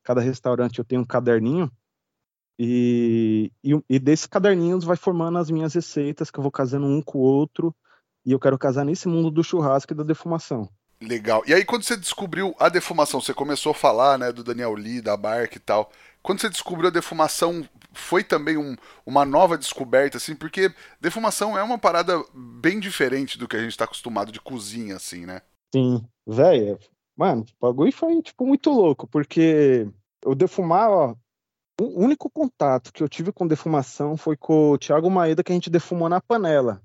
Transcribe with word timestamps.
Cada 0.09 0.21
restaurante 0.21 0.79
eu 0.79 0.83
tenho 0.83 1.01
um 1.01 1.05
caderninho. 1.05 1.71
E, 2.57 3.51
e, 3.63 3.79
e 3.87 3.99
desses 3.99 4.25
caderninhos 4.25 4.83
vai 4.83 4.97
formando 4.97 5.37
as 5.37 5.51
minhas 5.51 5.75
receitas, 5.75 6.31
que 6.31 6.39
eu 6.39 6.41
vou 6.41 6.51
casando 6.51 6.87
um 6.87 6.99
com 6.99 7.19
o 7.19 7.21
outro. 7.21 7.75
E 8.25 8.31
eu 8.31 8.39
quero 8.39 8.57
casar 8.57 8.83
nesse 8.83 9.07
mundo 9.07 9.29
do 9.29 9.43
churrasco 9.43 9.93
e 9.93 9.95
da 9.95 10.01
defumação. 10.01 10.67
Legal. 10.99 11.43
E 11.45 11.53
aí, 11.53 11.63
quando 11.63 11.83
você 11.83 11.95
descobriu 11.95 12.55
a 12.57 12.69
defumação, 12.69 13.21
você 13.21 13.35
começou 13.35 13.69
a 13.69 13.75
falar, 13.75 14.17
né, 14.17 14.31
do 14.31 14.43
Daniel 14.43 14.73
Lee, 14.73 14.99
da 14.99 15.15
Bark 15.15 15.55
e 15.55 15.59
tal. 15.59 15.91
Quando 16.23 16.41
você 16.41 16.49
descobriu 16.49 16.87
a 16.87 16.91
defumação, 16.91 17.63
foi 17.93 18.23
também 18.23 18.57
um, 18.57 18.75
uma 19.05 19.23
nova 19.23 19.59
descoberta, 19.59 20.17
assim, 20.17 20.35
porque 20.35 20.73
defumação 20.99 21.55
é 21.55 21.61
uma 21.61 21.77
parada 21.77 22.19
bem 22.33 22.79
diferente 22.79 23.37
do 23.37 23.47
que 23.47 23.55
a 23.55 23.61
gente 23.61 23.73
está 23.73 23.85
acostumado 23.85 24.31
de 24.31 24.41
cozinha, 24.41 24.95
assim, 24.95 25.27
né? 25.27 25.43
Sim, 25.71 26.03
velho. 26.25 26.79
Mano, 27.15 27.45
o 27.59 27.67
bagulho 27.67 27.91
foi, 27.91 28.21
tipo, 28.21 28.45
muito 28.45 28.69
louco, 28.69 29.05
porque 29.05 29.85
eu 30.23 30.35
defumar, 30.35 30.89
ó, 30.89 31.15
o 31.79 32.03
único 32.03 32.29
contato 32.29 32.91
que 32.91 33.01
eu 33.01 33.09
tive 33.09 33.31
com 33.31 33.47
defumação 33.47 34.17
foi 34.17 34.35
com 34.35 34.71
o 34.71 34.77
Thiago 34.77 35.09
Maeda, 35.09 35.43
que 35.43 35.51
a 35.51 35.55
gente 35.55 35.69
defumou 35.69 36.09
na 36.09 36.19
panela. 36.21 36.81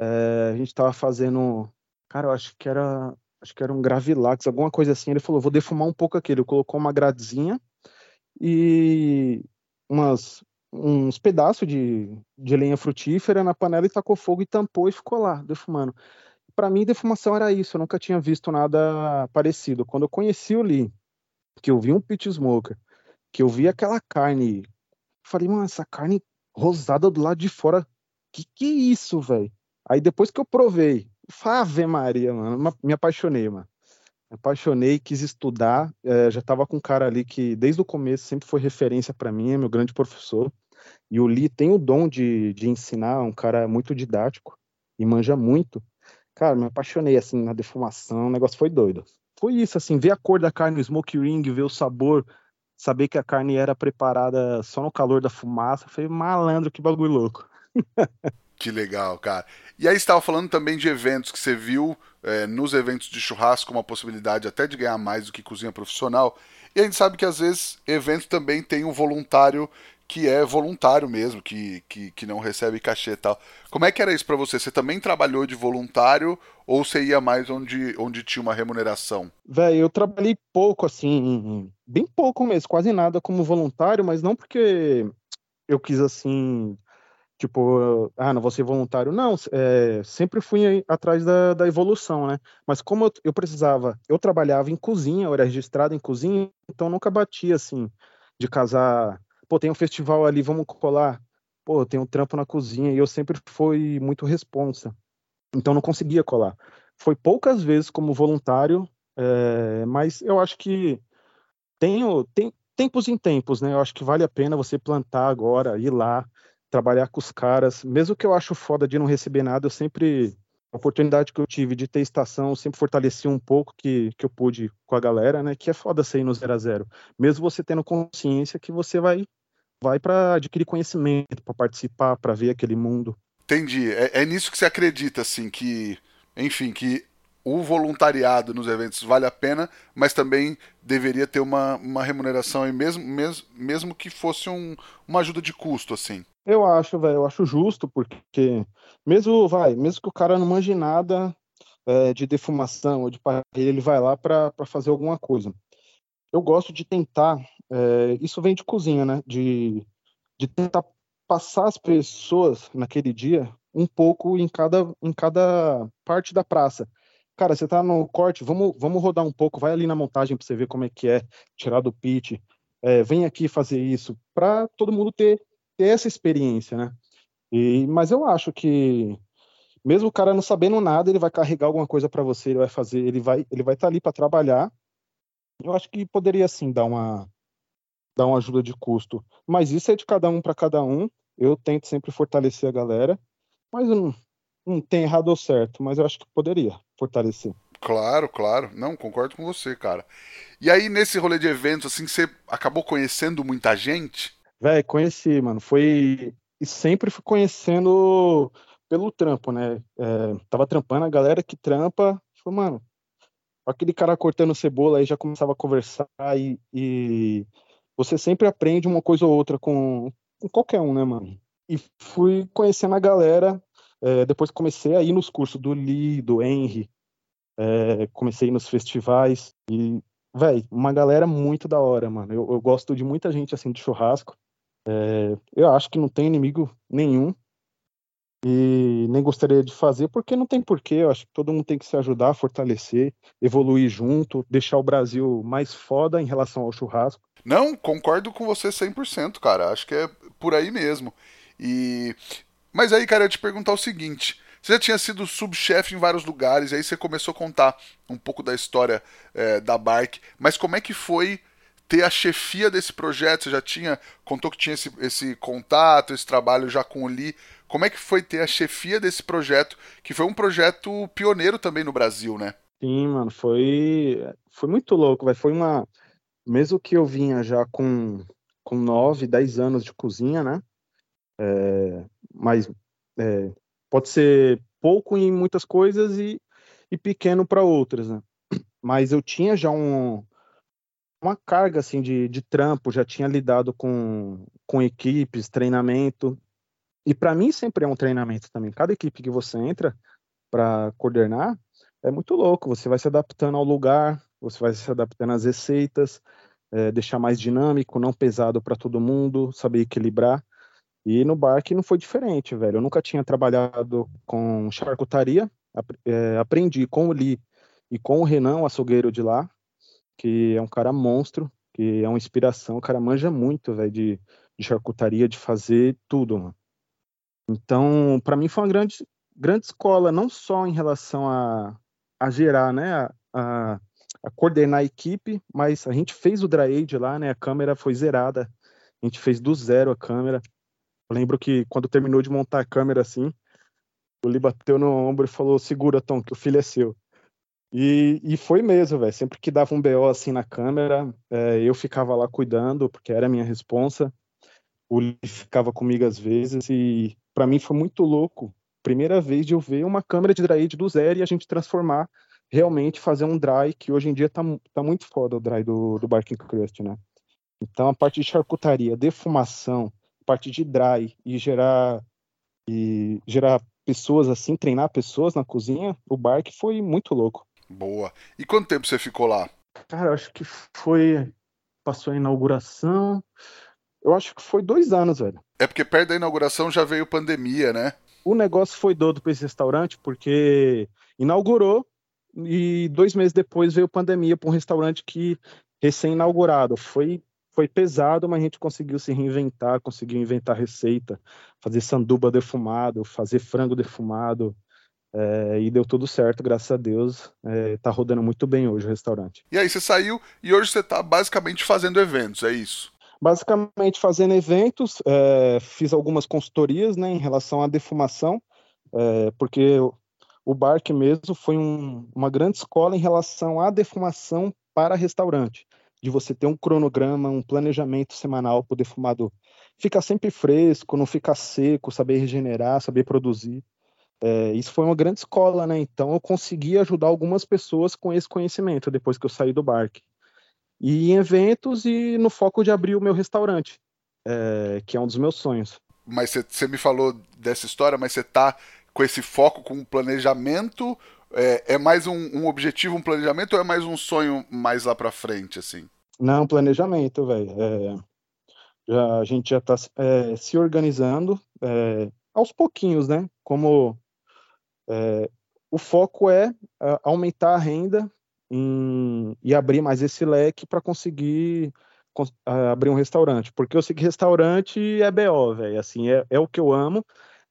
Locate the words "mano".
25.48-25.64, 32.32-32.72, 33.48-33.68, 205.40-205.60, 212.58-212.82, 221.04-221.38, 232.08-232.32, 273.06-273.30, 326.38-326.54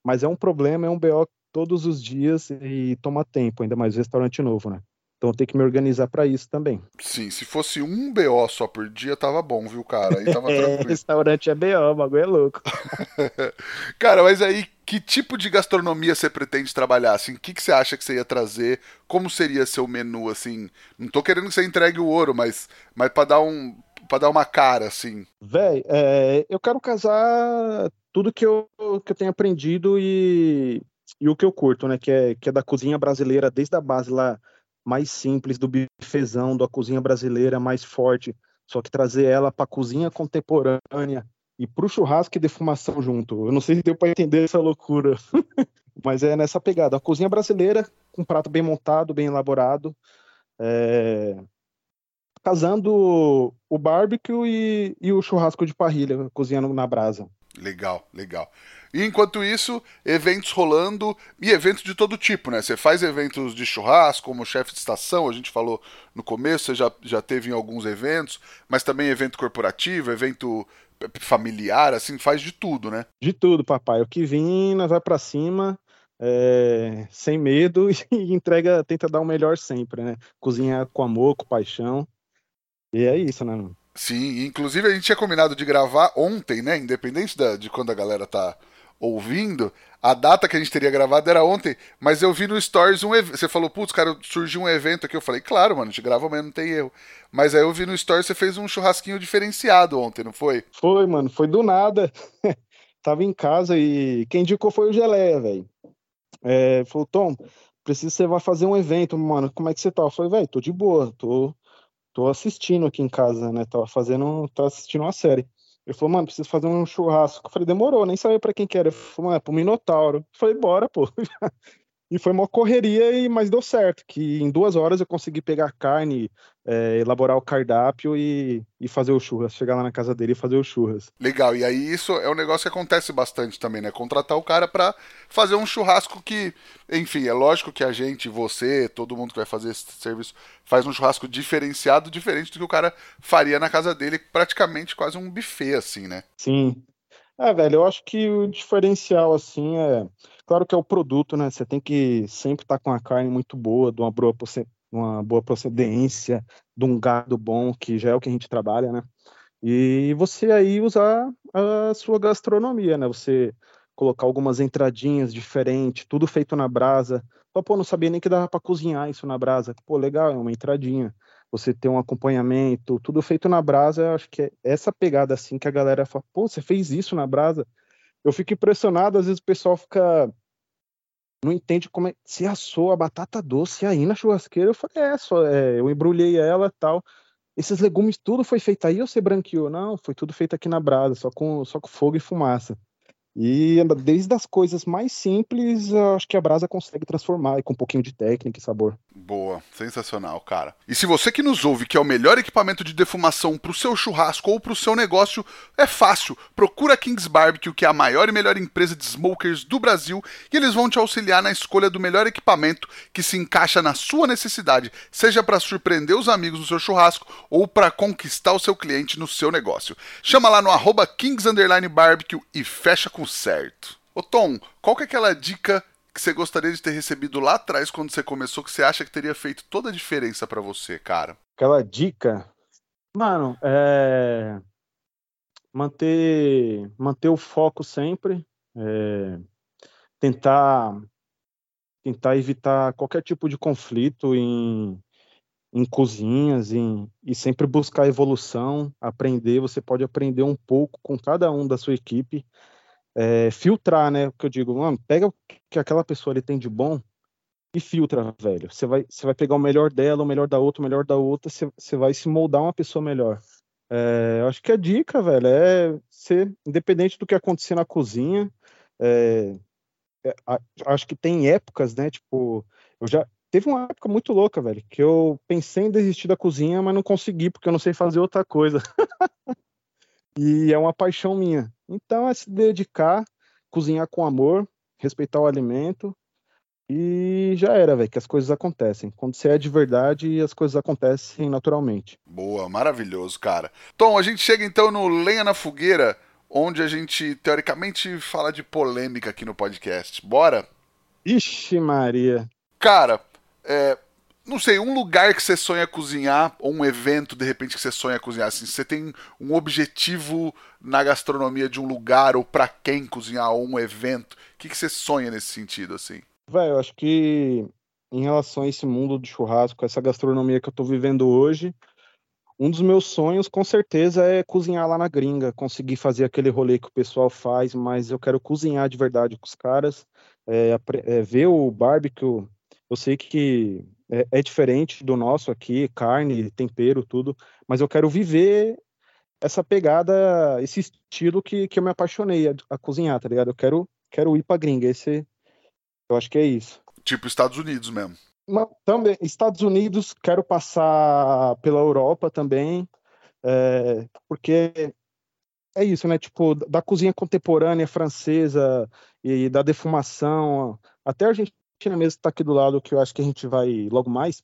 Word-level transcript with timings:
mas 0.03 0.23
é 0.23 0.27
um 0.27 0.35
problema, 0.35 0.85
é 0.85 0.89
um 0.89 0.99
BO 0.99 1.27
todos 1.51 1.85
os 1.85 2.03
dias 2.03 2.49
e 2.49 2.97
toma 3.01 3.25
tempo, 3.25 3.63
ainda 3.63 3.75
mais 3.75 3.95
restaurante 3.95 4.41
novo, 4.41 4.69
né? 4.69 4.81
Então 5.17 5.33
tem 5.33 5.45
que 5.45 5.57
me 5.57 5.63
organizar 5.63 6.07
para 6.07 6.25
isso 6.25 6.47
também. 6.49 6.81
Sim, 6.97 7.29
se 7.29 7.43
fosse 7.43 7.81
um 7.81 8.13
BO 8.13 8.47
só 8.47 8.67
por 8.67 8.89
dia, 8.89 9.17
tava 9.17 9.41
bom, 9.41 9.67
viu, 9.67 9.83
cara? 9.83 10.19
Aí 10.19 10.25
tava 10.25 10.49
é, 10.51 10.77
restaurante 10.87 11.49
é 11.49 11.55
BO, 11.55 11.91
o 11.91 11.95
bagulho 11.95 12.21
é 12.21 12.25
louco. 12.25 12.61
cara, 13.99 14.23
mas 14.23 14.41
aí, 14.41 14.65
que 14.89 14.99
tipo 14.99 15.37
de 15.37 15.51
gastronomia 15.51 16.15
você 16.15 16.27
pretende 16.27 16.73
trabalhar? 16.73 17.13
Assim, 17.13 17.33
o 17.33 17.39
que, 17.39 17.53
que 17.53 17.61
você 17.61 17.71
acha 17.71 17.95
que 17.95 18.03
você 18.03 18.15
ia 18.15 18.25
trazer? 18.25 18.79
Como 19.07 19.29
seria 19.29 19.63
seu 19.63 19.87
menu, 19.87 20.27
assim? 20.27 20.67
Não 20.97 21.07
tô 21.07 21.21
querendo 21.21 21.47
que 21.47 21.53
você 21.53 21.63
entregue 21.63 21.99
o 21.99 22.07
ouro, 22.07 22.33
mas, 22.33 22.67
mas 22.95 23.09
para 23.09 23.25
dar 23.25 23.39
um 23.39 23.77
para 24.09 24.17
dar 24.17 24.29
uma 24.31 24.43
cara, 24.43 24.87
assim. 24.87 25.27
Véi, 25.39 25.83
é, 25.85 26.43
eu 26.49 26.59
quero 26.59 26.79
casar 26.79 27.91
tudo 28.11 28.33
que 28.33 28.43
eu, 28.43 28.67
que 29.05 29.11
eu 29.11 29.15
tenho 29.15 29.29
aprendido 29.29 29.99
e 29.99 30.81
e 31.21 31.29
o 31.29 31.35
que 31.35 31.45
eu 31.45 31.51
curto, 31.51 31.87
né, 31.87 31.99
que 31.99 32.09
é, 32.09 32.33
que 32.33 32.49
é 32.49 32.51
da 32.51 32.63
cozinha 32.63 32.97
brasileira, 32.97 33.51
desde 33.51 33.75
a 33.75 33.81
base 33.81 34.09
lá 34.09 34.39
mais 34.83 35.11
simples, 35.11 35.59
do 35.59 35.67
bifezão, 35.67 36.57
da 36.57 36.67
cozinha 36.67 36.99
brasileira 36.99 37.59
mais 37.59 37.83
forte, 37.83 38.35
só 38.65 38.81
que 38.81 38.89
trazer 38.89 39.25
ela 39.25 39.51
para 39.51 39.67
cozinha 39.67 40.09
contemporânea 40.09 41.27
e 41.59 41.67
para 41.67 41.85
o 41.85 41.89
churrasco 41.89 42.37
e 42.37 42.39
defumação 42.39 43.01
junto. 43.01 43.45
Eu 43.45 43.51
não 43.51 43.59
sei 43.59 43.75
se 43.75 43.83
deu 43.83 43.93
para 43.93 44.09
entender 44.09 44.45
essa 44.45 44.57
loucura, 44.57 45.17
mas 46.01 46.23
é 46.23 46.37
nessa 46.37 46.59
pegada. 46.59 46.95
A 46.95 47.01
cozinha 47.01 47.27
brasileira, 47.27 47.85
com 48.13 48.21
um 48.21 48.25
prato 48.25 48.49
bem 48.49 48.61
montado, 48.61 49.13
bem 49.13 49.25
elaborado, 49.25 49.93
é... 50.57 51.37
casando 52.41 53.53
o 53.69 53.77
barbecue 53.77 54.47
e, 54.47 54.95
e 55.01 55.11
o 55.11 55.21
churrasco 55.21 55.65
de 55.65 55.75
parrilha, 55.75 56.29
cozinhando 56.33 56.73
na 56.73 56.87
brasa. 56.87 57.29
Legal, 57.57 58.07
legal. 58.13 58.49
E 58.93 59.03
enquanto 59.03 59.43
isso, 59.43 59.83
eventos 60.05 60.51
rolando 60.51 61.15
e 61.41 61.51
eventos 61.51 61.83
de 61.83 61.93
todo 61.93 62.17
tipo, 62.17 62.49
né? 62.49 62.61
Você 62.61 62.77
faz 62.77 63.03
eventos 63.03 63.53
de 63.53 63.65
churrasco, 63.65 64.25
como 64.25 64.45
chefe 64.45 64.71
de 64.71 64.79
estação, 64.79 65.27
a 65.27 65.33
gente 65.33 65.51
falou 65.51 65.81
no 66.15 66.23
começo, 66.23 66.65
você 66.65 66.75
já, 66.75 66.91
já 67.01 67.21
teve 67.21 67.49
em 67.49 67.53
alguns 67.53 67.85
eventos, 67.85 68.39
mas 68.67 68.81
também 68.81 69.09
evento 69.09 69.37
corporativo, 69.37 70.11
evento 70.11 70.65
familiar, 71.19 71.93
assim, 71.93 72.17
faz 72.17 72.41
de 72.41 72.51
tudo, 72.51 72.91
né? 72.91 73.05
De 73.21 73.33
tudo, 73.33 73.63
papai. 73.63 74.01
O 74.01 74.07
que 74.07 74.25
vim, 74.25 74.75
nós 74.75 74.89
vai 74.89 74.99
para 74.99 75.17
cima, 75.17 75.77
é, 76.19 77.07
sem 77.11 77.37
medo 77.37 77.89
e 78.11 78.33
entrega, 78.33 78.83
tenta 78.83 79.07
dar 79.07 79.19
o 79.19 79.25
melhor 79.25 79.57
sempre, 79.57 80.03
né? 80.03 80.15
Cozinhar 80.39 80.87
com 80.87 81.03
amor, 81.03 81.35
com 81.35 81.45
paixão. 81.45 82.07
E 82.93 83.05
é 83.05 83.15
isso, 83.17 83.45
né? 83.45 83.55
Mano? 83.55 83.75
Sim, 83.95 84.45
inclusive 84.45 84.87
a 84.87 84.91
gente 84.91 85.03
tinha 85.03 85.15
combinado 85.15 85.55
de 85.55 85.65
gravar 85.65 86.11
ontem, 86.15 86.61
né? 86.61 86.77
Independente 86.77 87.37
da, 87.37 87.55
de 87.55 87.69
quando 87.69 87.91
a 87.91 87.95
galera 87.95 88.25
tá 88.25 88.57
ouvindo, 88.99 89.71
a 90.01 90.13
data 90.13 90.47
que 90.47 90.55
a 90.55 90.59
gente 90.59 90.71
teria 90.71 90.91
gravado 90.91 91.29
era 91.29 91.43
ontem, 91.43 91.75
mas 91.99 92.21
eu 92.21 92.33
vi 92.33 92.47
no 92.47 92.59
Stories 92.59 93.03
um 93.03 93.15
evento. 93.15 93.37
Você 93.37 93.47
falou, 93.47 93.69
putz, 93.69 93.91
cara, 93.91 94.17
surgiu 94.21 94.61
um 94.61 94.69
evento 94.69 95.05
aqui. 95.05 95.15
Eu 95.15 95.21
falei, 95.21 95.39
claro, 95.41 95.77
mano, 95.77 95.91
gente 95.91 96.01
grava 96.01 96.25
amanhã, 96.25 96.43
não 96.43 96.51
tem 96.51 96.69
erro. 96.69 96.91
Mas 97.31 97.55
aí 97.55 97.61
eu 97.61 97.71
vi 97.71 97.85
no 97.85 97.97
Stories 97.97 98.25
você 98.25 98.35
fez 98.35 98.57
um 98.57 98.67
churrasquinho 98.67 99.19
diferenciado 99.19 99.99
ontem, 99.99 100.23
não 100.23 100.33
foi? 100.33 100.63
Foi, 100.71 101.05
mano, 101.05 101.29
foi 101.29 101.47
do 101.47 101.63
nada. 101.63 102.11
Tava 103.01 103.23
em 103.23 103.33
casa 103.33 103.77
e 103.77 104.25
quem 104.25 104.41
indicou 104.41 104.71
foi 104.71 104.89
o 104.89 104.93
Geleia, 104.93 105.39
velho. 105.39 105.69
É, 106.43 106.83
falou, 106.85 107.07
Tom, 107.07 107.35
preciso 107.83 108.11
você 108.11 108.27
vai 108.27 108.39
fazer 108.39 108.65
um 108.65 108.75
evento, 108.75 109.17
mano. 109.17 109.51
Como 109.53 109.69
é 109.69 109.73
que 109.73 109.79
você 109.79 109.91
tá? 109.91 110.03
Eu 110.03 110.11
falei, 110.11 110.31
velho, 110.31 110.47
tô 110.47 110.59
de 110.59 110.71
boa, 110.71 111.13
tô, 111.17 111.53
tô 112.13 112.27
assistindo 112.27 112.85
aqui 112.85 113.01
em 113.01 113.09
casa, 113.09 113.51
né? 113.51 113.65
Tava 113.65 113.87
fazendo, 113.87 114.47
tava 114.53 114.67
assistindo 114.67 115.01
uma 115.01 115.11
série. 115.11 115.47
Ele 115.89 115.97
falou, 115.97 116.13
mano, 116.13 116.27
preciso 116.27 116.47
fazer 116.47 116.67
um 116.67 116.85
churrasco. 116.85 117.47
Eu 117.47 117.51
falei, 117.51 117.65
demorou, 117.65 118.05
nem 118.05 118.15
sabia 118.15 118.39
pra 118.39 118.53
quem 118.53 118.67
que 118.67 118.77
era. 118.77 118.89
Ele 118.89 118.95
falou, 118.95 119.29
mano, 119.31 119.37
é 119.37 119.39
pro 119.39 119.51
Minotauro. 119.51 120.19
Eu 120.19 120.25
falei, 120.33 120.53
bora, 120.53 120.87
pô. 120.87 121.11
E 122.11 122.17
foi 122.17 122.31
uma 122.31 122.47
correria, 122.47 123.11
e 123.11 123.29
mas 123.29 123.51
deu 123.51 123.61
certo, 123.61 124.03
que 124.07 124.41
em 124.41 124.49
duas 124.49 124.75
horas 124.75 124.99
eu 124.99 125.05
consegui 125.05 125.43
pegar 125.43 125.71
carne, 125.71 126.31
é, 126.65 126.97
elaborar 126.99 127.37
o 127.37 127.41
cardápio 127.41 128.17
e, 128.17 128.63
e 128.81 128.87
fazer 128.87 129.11
o 129.11 129.19
churras, 129.19 129.53
chegar 129.53 129.75
lá 129.75 129.83
na 129.83 129.91
casa 129.91 130.15
dele 130.15 130.31
e 130.31 130.35
fazer 130.35 130.55
o 130.55 130.63
churras. 130.63 131.11
Legal, 131.19 131.55
e 131.55 131.63
aí 131.63 131.75
isso 131.75 132.13
é 132.13 132.27
um 132.27 132.33
negócio 132.33 132.63
que 132.63 132.75
acontece 132.75 133.13
bastante 133.13 133.59
também, 133.59 133.79
né? 133.79 133.91
Contratar 133.91 134.35
o 134.35 134.43
cara 134.43 134.67
para 134.67 134.95
fazer 135.27 135.53
um 135.53 135.67
churrasco 135.67 136.19
que, 136.23 136.51
enfim, 136.91 137.27
é 137.27 137.33
lógico 137.33 137.71
que 137.71 137.83
a 137.83 137.91
gente, 137.91 138.27
você, 138.27 138.89
todo 138.89 139.15
mundo 139.15 139.29
que 139.29 139.39
vai 139.39 139.45
fazer 139.45 139.69
esse 139.69 139.85
serviço, 139.91 140.33
faz 140.65 140.87
um 140.87 140.93
churrasco 140.93 141.27
diferenciado, 141.27 142.09
diferente 142.09 142.51
do 142.51 142.57
que 142.57 142.65
o 142.65 142.67
cara 142.67 142.91
faria 143.19 143.59
na 143.59 143.69
casa 143.69 143.93
dele, 143.93 144.17
praticamente 144.17 144.95
quase 144.95 145.15
um 145.15 145.29
buffet, 145.29 145.75
assim, 145.75 146.07
né? 146.07 146.23
Sim. 146.37 146.81
É, 147.39 147.53
velho, 147.53 147.75
eu 147.75 147.85
acho 147.85 148.03
que 148.03 148.27
o 148.27 148.47
diferencial, 148.47 149.33
assim, 149.33 149.77
é 149.77 150.05
Claro 150.49 150.65
que 150.65 150.73
é 150.73 150.77
o 150.79 150.83
produto, 150.83 151.37
né? 151.37 151.47
Você 151.51 151.63
tem 151.63 151.79
que 151.79 152.27
sempre 152.27 152.63
estar 152.63 152.79
tá 152.79 152.83
com 152.83 152.91
a 152.91 152.99
carne 152.99 153.29
muito 153.29 153.55
boa, 153.55 153.91
de 153.91 154.01
uma 154.01 154.09
boa, 154.09 154.35
uma 154.91 155.21
boa 155.21 155.43
procedência, 155.43 156.43
de 156.75 156.85
um 156.85 156.99
gado 156.99 157.37
bom, 157.37 157.71
que 157.71 157.99
já 157.99 158.09
é 158.09 158.15
o 158.15 158.19
que 158.19 158.29
a 158.29 158.31
gente 158.31 158.49
trabalha, 158.49 158.91
né? 158.91 159.03
E 159.61 160.15
você 160.17 160.51
aí 160.51 160.81
usar 160.81 161.29
a 161.53 161.93
sua 161.93 162.17
gastronomia, 162.17 162.97
né? 162.97 163.07
Você 163.07 163.53
colocar 163.95 164.25
algumas 164.25 164.59
entradinhas 164.59 165.31
diferentes, 165.31 166.05
tudo 166.09 166.25
feito 166.25 166.55
na 166.55 166.67
brasa. 166.67 167.23
Pô, 167.53 167.77
não 167.77 167.83
sabia 167.83 168.09
nem 168.09 168.19
que 168.19 168.29
dava 168.29 168.47
para 168.49 168.59
cozinhar 168.59 169.07
isso 169.07 169.27
na 169.27 169.37
brasa. 169.37 169.75
Pô, 169.85 169.97
legal, 169.97 170.31
é 170.31 170.35
uma 170.37 170.51
entradinha. 170.51 171.13
Você 171.51 171.75
ter 171.75 171.89
um 171.89 171.99
acompanhamento, 171.99 172.99
tudo 173.03 173.21
feito 173.21 173.47
na 173.47 173.61
brasa, 173.61 174.15
acho 174.15 174.27
que 174.31 174.41
é 174.41 174.51
essa 174.63 174.91
pegada 174.91 175.35
assim 175.35 175.59
que 175.59 175.67
a 175.67 175.71
galera 175.71 176.07
fala, 176.07 176.23
pô, 176.33 176.47
você 176.47 176.59
fez 176.59 176.89
isso 176.89 177.15
na 177.15 177.27
brasa? 177.27 177.67
eu 178.23 178.33
fico 178.33 178.53
impressionado, 178.53 179.17
às 179.17 179.25
vezes 179.25 179.39
o 179.39 179.45
pessoal 179.45 179.77
fica. 179.77 180.31
Não 181.43 181.51
entende 181.51 181.89
como 181.89 182.07
é. 182.09 182.15
Se 182.25 182.45
assou 182.45 182.91
a 182.91 182.97
batata 182.97 183.41
doce 183.41 183.85
aí 183.85 184.05
na 184.05 184.15
churrasqueira, 184.15 184.69
eu 184.69 184.73
falei, 184.73 185.13
é, 185.13 185.17
só, 185.17 185.45
é, 185.45 185.79
eu 185.79 185.89
embrulhei 185.89 186.37
ela 186.37 186.71
tal. 186.79 187.03
Esses 187.55 187.79
legumes 187.79 188.17
tudo 188.17 188.43
foi 188.43 188.59
feito 188.59 188.85
aí 188.85 189.01
ou 189.01 189.07
você 189.07 189.21
branqueou? 189.21 189.69
Não, 189.69 189.97
foi 189.97 190.13
tudo 190.15 190.33
feito 190.33 190.55
aqui 190.55 190.69
na 190.69 190.79
brasa, 190.79 191.15
só 191.15 191.29
com, 191.31 191.63
só 191.65 191.79
com 191.79 191.87
fogo 191.87 192.17
e 192.17 192.19
fumaça. 192.19 192.77
E 193.35 193.77
desde 194.03 194.33
as 194.33 194.45
coisas 194.45 194.85
mais 194.85 195.11
simples, 195.11 195.93
acho 195.93 196.27
que 196.27 196.35
a 196.35 196.41
brasa 196.41 196.67
consegue 196.67 197.05
transformar 197.05 197.61
com 197.63 197.73
um 197.73 197.75
pouquinho 197.75 198.03
de 198.03 198.13
técnica 198.13 198.59
e 198.59 198.61
sabor. 198.61 198.97
Boa, 199.15 199.61
sensacional, 199.71 200.41
cara. 200.41 200.75
E 200.87 200.95
se 200.95 201.05
você 201.05 201.31
que 201.31 201.43
nos 201.43 201.63
ouve 201.63 201.85
quer 201.85 201.99
o 201.99 202.03
melhor 202.03 202.37
equipamento 202.37 202.83
de 202.83 202.93
defumação 202.93 203.57
para 203.57 203.71
o 203.71 203.73
seu 203.73 203.95
churrasco 203.95 204.49
ou 204.49 204.59
para 204.59 204.73
o 204.73 204.75
seu 204.75 204.95
negócio, 204.95 205.45
é 205.77 205.85
fácil. 205.85 206.37
Procura 206.55 206.97
Kings 206.97 207.29
Barbecue, 207.29 207.73
que 207.73 207.85
é 207.85 207.87
a 207.87 207.93
maior 207.93 208.27
e 208.27 208.31
melhor 208.31 208.57
empresa 208.57 208.95
de 208.95 209.05
smokers 209.05 209.63
do 209.63 209.79
Brasil, 209.79 210.23
e 210.51 210.57
eles 210.57 210.73
vão 210.73 210.89
te 210.89 210.97
auxiliar 210.97 211.43
na 211.43 211.51
escolha 211.51 211.89
do 211.89 211.99
melhor 211.99 212.25
equipamento 212.25 212.89
que 213.13 213.21
se 213.21 213.37
encaixa 213.37 213.81
na 213.81 213.93
sua 213.93 214.25
necessidade, 214.25 214.91
seja 215.11 215.43
para 215.43 215.59
surpreender 215.59 216.15
os 216.15 216.27
amigos 216.27 216.59
no 216.59 216.65
seu 216.65 216.79
churrasco 216.79 217.27
ou 217.49 217.67
para 217.67 217.91
conquistar 217.91 218.53
o 218.53 218.59
seu 218.59 218.75
cliente 218.75 219.19
no 219.19 219.27
seu 219.27 219.51
negócio. 219.51 219.95
Chama 220.23 220.49
lá 220.49 220.61
no 220.61 220.71
arroba 220.71 221.05
Kings 221.05 221.47
Barbecue 221.89 222.41
e 222.53 222.63
fecha 222.63 223.09
com 223.09 223.18
certo. 223.25 223.99
Ô 224.13 224.23
Tom, 224.23 224.59
qual 224.81 224.95
que 224.95 225.03
é 225.03 225.05
aquela 225.05 225.33
dica 225.33 225.83
que 226.13 226.19
você 226.19 226.33
gostaria 226.33 226.71
de 226.71 226.81
ter 226.81 226.91
recebido 226.91 227.39
lá 227.39 227.55
atrás 227.55 227.89
quando 227.89 228.11
você 228.11 228.21
começou 228.21 228.63
que 228.63 228.71
você 228.71 228.83
acha 228.83 229.05
que 229.05 229.11
teria 229.11 229.33
feito 229.33 229.63
toda 229.69 229.89
a 229.89 229.93
diferença 229.93 230.45
para 230.45 230.59
você, 230.59 230.99
cara? 230.99 231.37
Aquela 231.55 231.83
dica, 231.83 232.51
mano, 233.15 233.57
é 233.61 234.59
manter 235.71 236.91
manter 236.97 237.29
o 237.29 237.37
foco 237.37 237.83
sempre, 237.83 238.45
é... 238.75 239.39
tentar 240.19 240.99
tentar 242.03 242.37
evitar 242.37 242.93
qualquer 242.93 243.21
tipo 243.21 243.47
de 243.47 243.57
conflito 243.57 244.33
em, 244.33 244.99
em 245.71 245.85
cozinhas 245.85 246.71
em, 246.71 247.09
e 247.23 247.35
sempre 247.35 247.67
buscar 247.67 248.07
evolução, 248.07 248.93
aprender. 248.99 249.59
Você 249.59 249.81
pode 249.81 250.03
aprender 250.03 250.43
um 250.43 250.55
pouco 250.55 250.99
com 251.03 251.17
cada 251.17 251.51
um 251.51 251.67
da 251.67 251.77
sua 251.77 251.93
equipe 251.93 252.45
é, 253.19 253.51
filtrar, 253.51 254.09
né? 254.09 254.29
O 254.29 254.31
que 254.31 254.45
eu 254.45 254.49
digo, 254.49 254.73
mano, 254.73 254.97
pega 255.05 255.27
o 255.27 255.33
que 255.69 255.77
aquela 255.77 256.05
pessoa 256.05 256.33
ali 256.33 256.41
tem 256.41 256.57
de 256.57 256.69
bom 256.69 257.01
e 257.75 257.79
filtra, 257.81 258.33
velho. 258.39 258.71
Você 258.71 258.85
vai, 258.85 259.05
você 259.09 259.25
vai 259.25 259.35
pegar 259.35 259.55
o 259.55 259.59
melhor 259.59 259.91
dela, 259.91 260.23
o 260.23 260.25
melhor 260.25 260.47
da 260.47 260.57
outra, 260.57 260.81
o 260.81 260.83
melhor 260.83 261.03
da 261.05 261.17
outra, 261.17 261.49
você, 261.49 261.69
você 261.77 261.97
vai 261.97 262.13
se 262.13 262.29
moldar 262.29 262.61
uma 262.61 262.71
pessoa 262.71 263.03
melhor. 263.03 263.41
É, 263.89 264.37
eu 264.39 264.47
acho 264.47 264.63
que 264.63 264.71
a 264.71 264.77
dica, 264.77 265.21
velho, 265.21 265.47
é 265.47 265.99
ser 266.09 266.53
independente 266.65 267.19
do 267.19 267.25
que 267.25 267.35
acontecer 267.35 267.75
na 267.75 267.83
cozinha. 267.83 268.49
É, 268.97 269.59
é, 270.25 270.33
acho 270.85 271.05
que 271.05 271.15
tem 271.15 271.49
épocas, 271.49 271.93
né? 271.95 272.09
Tipo, 272.09 272.65
eu 273.01 273.07
já 273.07 273.27
teve 273.51 273.67
uma 273.67 273.83
época 273.83 274.07
muito 274.07 274.31
louca, 274.31 274.61
velho, 274.61 274.81
que 274.89 275.03
eu 275.03 275.37
pensei 275.45 275.83
em 275.83 275.91
desistir 275.91 276.29
da 276.29 276.37
cozinha, 276.37 276.81
mas 276.81 276.95
não 276.95 277.03
consegui 277.03 277.49
porque 277.49 277.67
eu 277.67 277.73
não 277.73 277.79
sei 277.79 277.93
fazer 277.93 278.21
outra 278.21 278.45
coisa. 278.45 278.81
e 280.39 280.71
é 280.71 280.77
uma 280.77 280.93
paixão 280.93 281.35
minha. 281.35 281.69
Então 281.89 282.29
é 282.29 282.33
se 282.33 282.49
dedicar, 282.49 283.25
cozinhar 283.71 284.07
com 284.07 284.25
amor, 284.25 284.67
respeitar 284.97 285.39
o 285.39 285.47
alimento 285.47 286.15
e 286.89 287.53
já 287.55 287.73
era, 287.73 287.95
velho, 287.95 288.09
que 288.09 288.17
as 288.17 288.25
coisas 288.25 288.49
acontecem. 288.49 289.11
Quando 289.15 289.35
você 289.35 289.49
é 289.49 289.57
de 289.57 289.69
verdade, 289.69 290.41
as 290.41 290.53
coisas 290.53 290.75
acontecem 290.75 291.49
naturalmente. 291.49 292.17
Boa, 292.25 292.67
maravilhoso, 292.67 293.39
cara. 293.39 293.71
Tom, 293.95 294.17
a 294.17 294.21
gente 294.21 294.41
chega 294.41 294.65
então 294.65 294.89
no 294.89 295.07
Lenha 295.07 295.43
na 295.43 295.53
Fogueira, 295.53 296.17
onde 296.49 296.81
a 296.81 296.87
gente 296.87 297.35
teoricamente 297.35 298.19
fala 298.19 298.51
de 298.51 298.63
polêmica 298.63 299.29
aqui 299.29 299.45
no 299.45 299.53
podcast. 299.53 300.25
Bora? 300.25 300.67
Ixi, 301.23 301.79
Maria. 301.79 302.49
Cara, 302.79 303.21
é, 303.63 303.95
não 304.49 304.59
sei, 304.59 304.79
um 304.79 304.93
lugar 304.93 305.33
que 305.33 305.41
você 305.41 305.55
sonha 305.55 305.87
cozinhar, 305.87 306.55
ou 306.59 306.73
um 306.73 306.83
evento, 306.83 307.35
de 307.35 307.45
repente, 307.45 307.75
que 307.75 307.81
você 307.81 307.91
sonha 307.91 308.19
cozinhar, 308.19 308.47
assim, 308.47 308.65
você 308.65 308.83
tem 308.83 309.13
um 309.39 309.53
objetivo 309.53 310.53
na 310.81 311.03
gastronomia 311.03 311.69
de 311.69 311.79
um 311.79 311.87
lugar, 311.87 312.35
ou 312.35 312.43
para 312.43 312.67
quem 312.67 313.05
cozinhar, 313.05 313.51
ou 313.51 313.65
um 313.65 313.79
evento, 313.79 314.33
o 314.33 314.57
que, 314.57 314.67
que 314.67 314.77
você 314.77 314.89
sonha 314.89 315.31
nesse 315.31 315.47
sentido, 315.47 315.93
assim? 315.93 316.21
Velho, 316.49 316.73
eu 316.73 316.79
acho 316.79 316.93
que 316.95 317.65
em 318.11 318.23
relação 318.23 318.63
a 318.63 318.67
esse 318.67 318.85
mundo 318.85 319.19
de 319.19 319.29
churrasco, 319.29 319.85
essa 319.85 320.01
gastronomia 320.01 320.59
que 320.59 320.67
eu 320.67 320.73
tô 320.73 320.83
vivendo 320.83 321.27
hoje, 321.27 321.73
um 322.59 322.69
dos 322.69 322.81
meus 322.81 323.05
sonhos, 323.05 323.47
com 323.47 323.63
certeza, 323.63 324.25
é 324.25 324.43
cozinhar 324.43 324.85
lá 324.85 324.97
na 324.97 325.07
gringa, 325.07 325.53
conseguir 325.53 325.95
fazer 325.95 326.25
aquele 326.25 326.49
rolê 326.49 326.77
que 326.77 326.89
o 326.89 326.91
pessoal 326.91 327.29
faz, 327.29 327.73
mas 327.73 328.11
eu 328.11 328.19
quero 328.19 328.37
cozinhar 328.37 328.89
de 328.89 328.97
verdade 328.97 329.37
com 329.37 329.45
os 329.45 329.55
caras, 329.55 330.05
é, 330.45 330.77
é, 331.05 331.21
ver 331.21 331.47
o 331.47 331.71
barbecue. 331.71 332.45
Eu 332.89 332.95
sei 332.95 333.15
que 333.15 333.85
é, 334.11 334.27
é, 334.31 334.41
diferente 334.41 335.03
do 335.03 335.15
nosso 335.15 335.51
aqui, 335.51 335.87
carne, 335.89 336.49
tempero, 336.51 337.05
tudo, 337.05 337.37
mas 337.67 337.79
eu 337.81 337.87
quero 337.87 338.09
viver 338.09 338.77
essa 339.41 339.63
pegada, 339.63 340.61
esse 340.61 340.79
estilo 340.79 341.41
que, 341.41 341.67
que 341.67 341.79
eu 341.79 341.83
me 341.83 341.91
apaixonei 341.91 342.47
a, 342.49 342.55
a 342.69 342.77
cozinhar, 342.77 343.19
tá 343.19 343.29
ligado? 343.29 343.51
Eu 343.51 343.55
quero, 343.55 343.87
quero 344.09 344.35
ir 344.35 344.43
pra 344.43 344.57
gringa, 344.57 344.87
esse, 344.87 345.25
eu 346.09 346.17
acho 346.17 346.29
que 346.29 346.37
é 346.37 346.43
isso. 346.43 346.81
Tipo 347.03 347.27
Estados 347.27 347.57
Unidos 347.57 347.89
mesmo. 347.89 348.15
Mas, 348.47 348.67
também, 348.83 349.15
Estados 349.21 349.61
Unidos, 349.61 350.13
quero 350.23 350.43
passar 350.43 351.55
pela 351.57 351.79
Europa 351.79 352.31
também, 352.31 352.89
é, 353.43 354.07
porque 354.27 354.73
é 355.75 355.83
isso, 355.83 356.07
né? 356.07 356.17
Tipo, 356.17 356.55
da 356.55 356.81
cozinha 356.81 357.13
contemporânea 357.13 357.87
francesa 357.87 358.89
e 359.23 359.47
da 359.49 359.61
defumação, 359.61 360.79
até 361.05 361.25
a 361.25 361.33
Argentina 361.79 361.95
mesmo 361.95 362.17
está 362.17 362.29
aqui 362.29 362.43
do 362.43 362.51
lado, 362.51 362.81
que 362.81 362.93
eu 362.93 362.99
acho 362.99 363.13
que 363.13 363.21
a 363.21 363.25
gente 363.25 363.47
vai 363.47 363.87
logo 363.89 364.09
mais. 364.09 364.43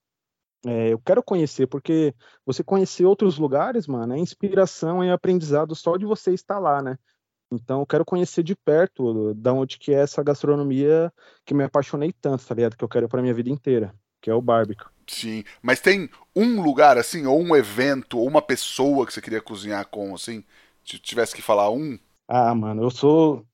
É, 0.66 0.94
eu 0.94 1.00
quero 1.00 1.22
conhecer, 1.22 1.68
porque 1.68 2.16
você 2.46 2.64
conhecer 2.64 3.06
outros 3.06 3.38
lugares, 3.38 3.88
mano, 3.88 4.14
é 4.14 4.18
inspiração 4.18 5.04
e 5.04 5.12
aprendizado 5.12 5.76
só 5.76 5.98
de 5.98 6.06
você 6.06 6.34
estar 6.34 6.60
lá, 6.60 6.82
né? 6.82 6.98
Então 7.52 7.82
eu 7.82 7.86
quero 7.86 8.06
conhecer 8.06 8.42
de 8.42 8.56
perto 8.56 9.34
da 9.36 9.54
onde 9.54 9.78
que 9.78 9.94
é 9.94 10.00
essa 10.00 10.24
gastronomia 10.24 11.14
que 11.46 11.54
me 11.54 11.64
apaixonei 11.66 12.14
tanto, 12.14 12.46
tá 12.46 12.56
ligado? 12.56 12.78
Que 12.78 12.84
eu 12.84 12.90
quero 12.90 13.10
para 13.10 13.22
minha 13.22 13.34
vida 13.34 13.50
inteira, 13.50 13.94
que 14.22 14.30
é 14.30 14.34
o 14.34 14.42
barbecue. 14.42 14.88
Sim, 15.06 15.44
mas 15.62 15.80
tem 15.82 16.10
um 16.36 16.64
lugar 16.64 16.98
assim, 16.98 17.26
ou 17.28 17.40
um 17.40 17.56
evento, 17.56 18.18
ou 18.18 18.28
uma 18.28 18.42
pessoa 18.42 19.06
que 19.06 19.14
você 19.14 19.22
queria 19.22 19.42
cozinhar 19.42 19.86
com, 19.88 20.16
assim, 20.16 20.44
se 20.84 20.98
tivesse 20.98 21.36
que 21.36 21.42
falar 21.42 21.70
um? 21.70 22.00
Ah, 22.28 22.56
mano, 22.56 22.82
eu 22.82 22.90
sou 22.90 23.46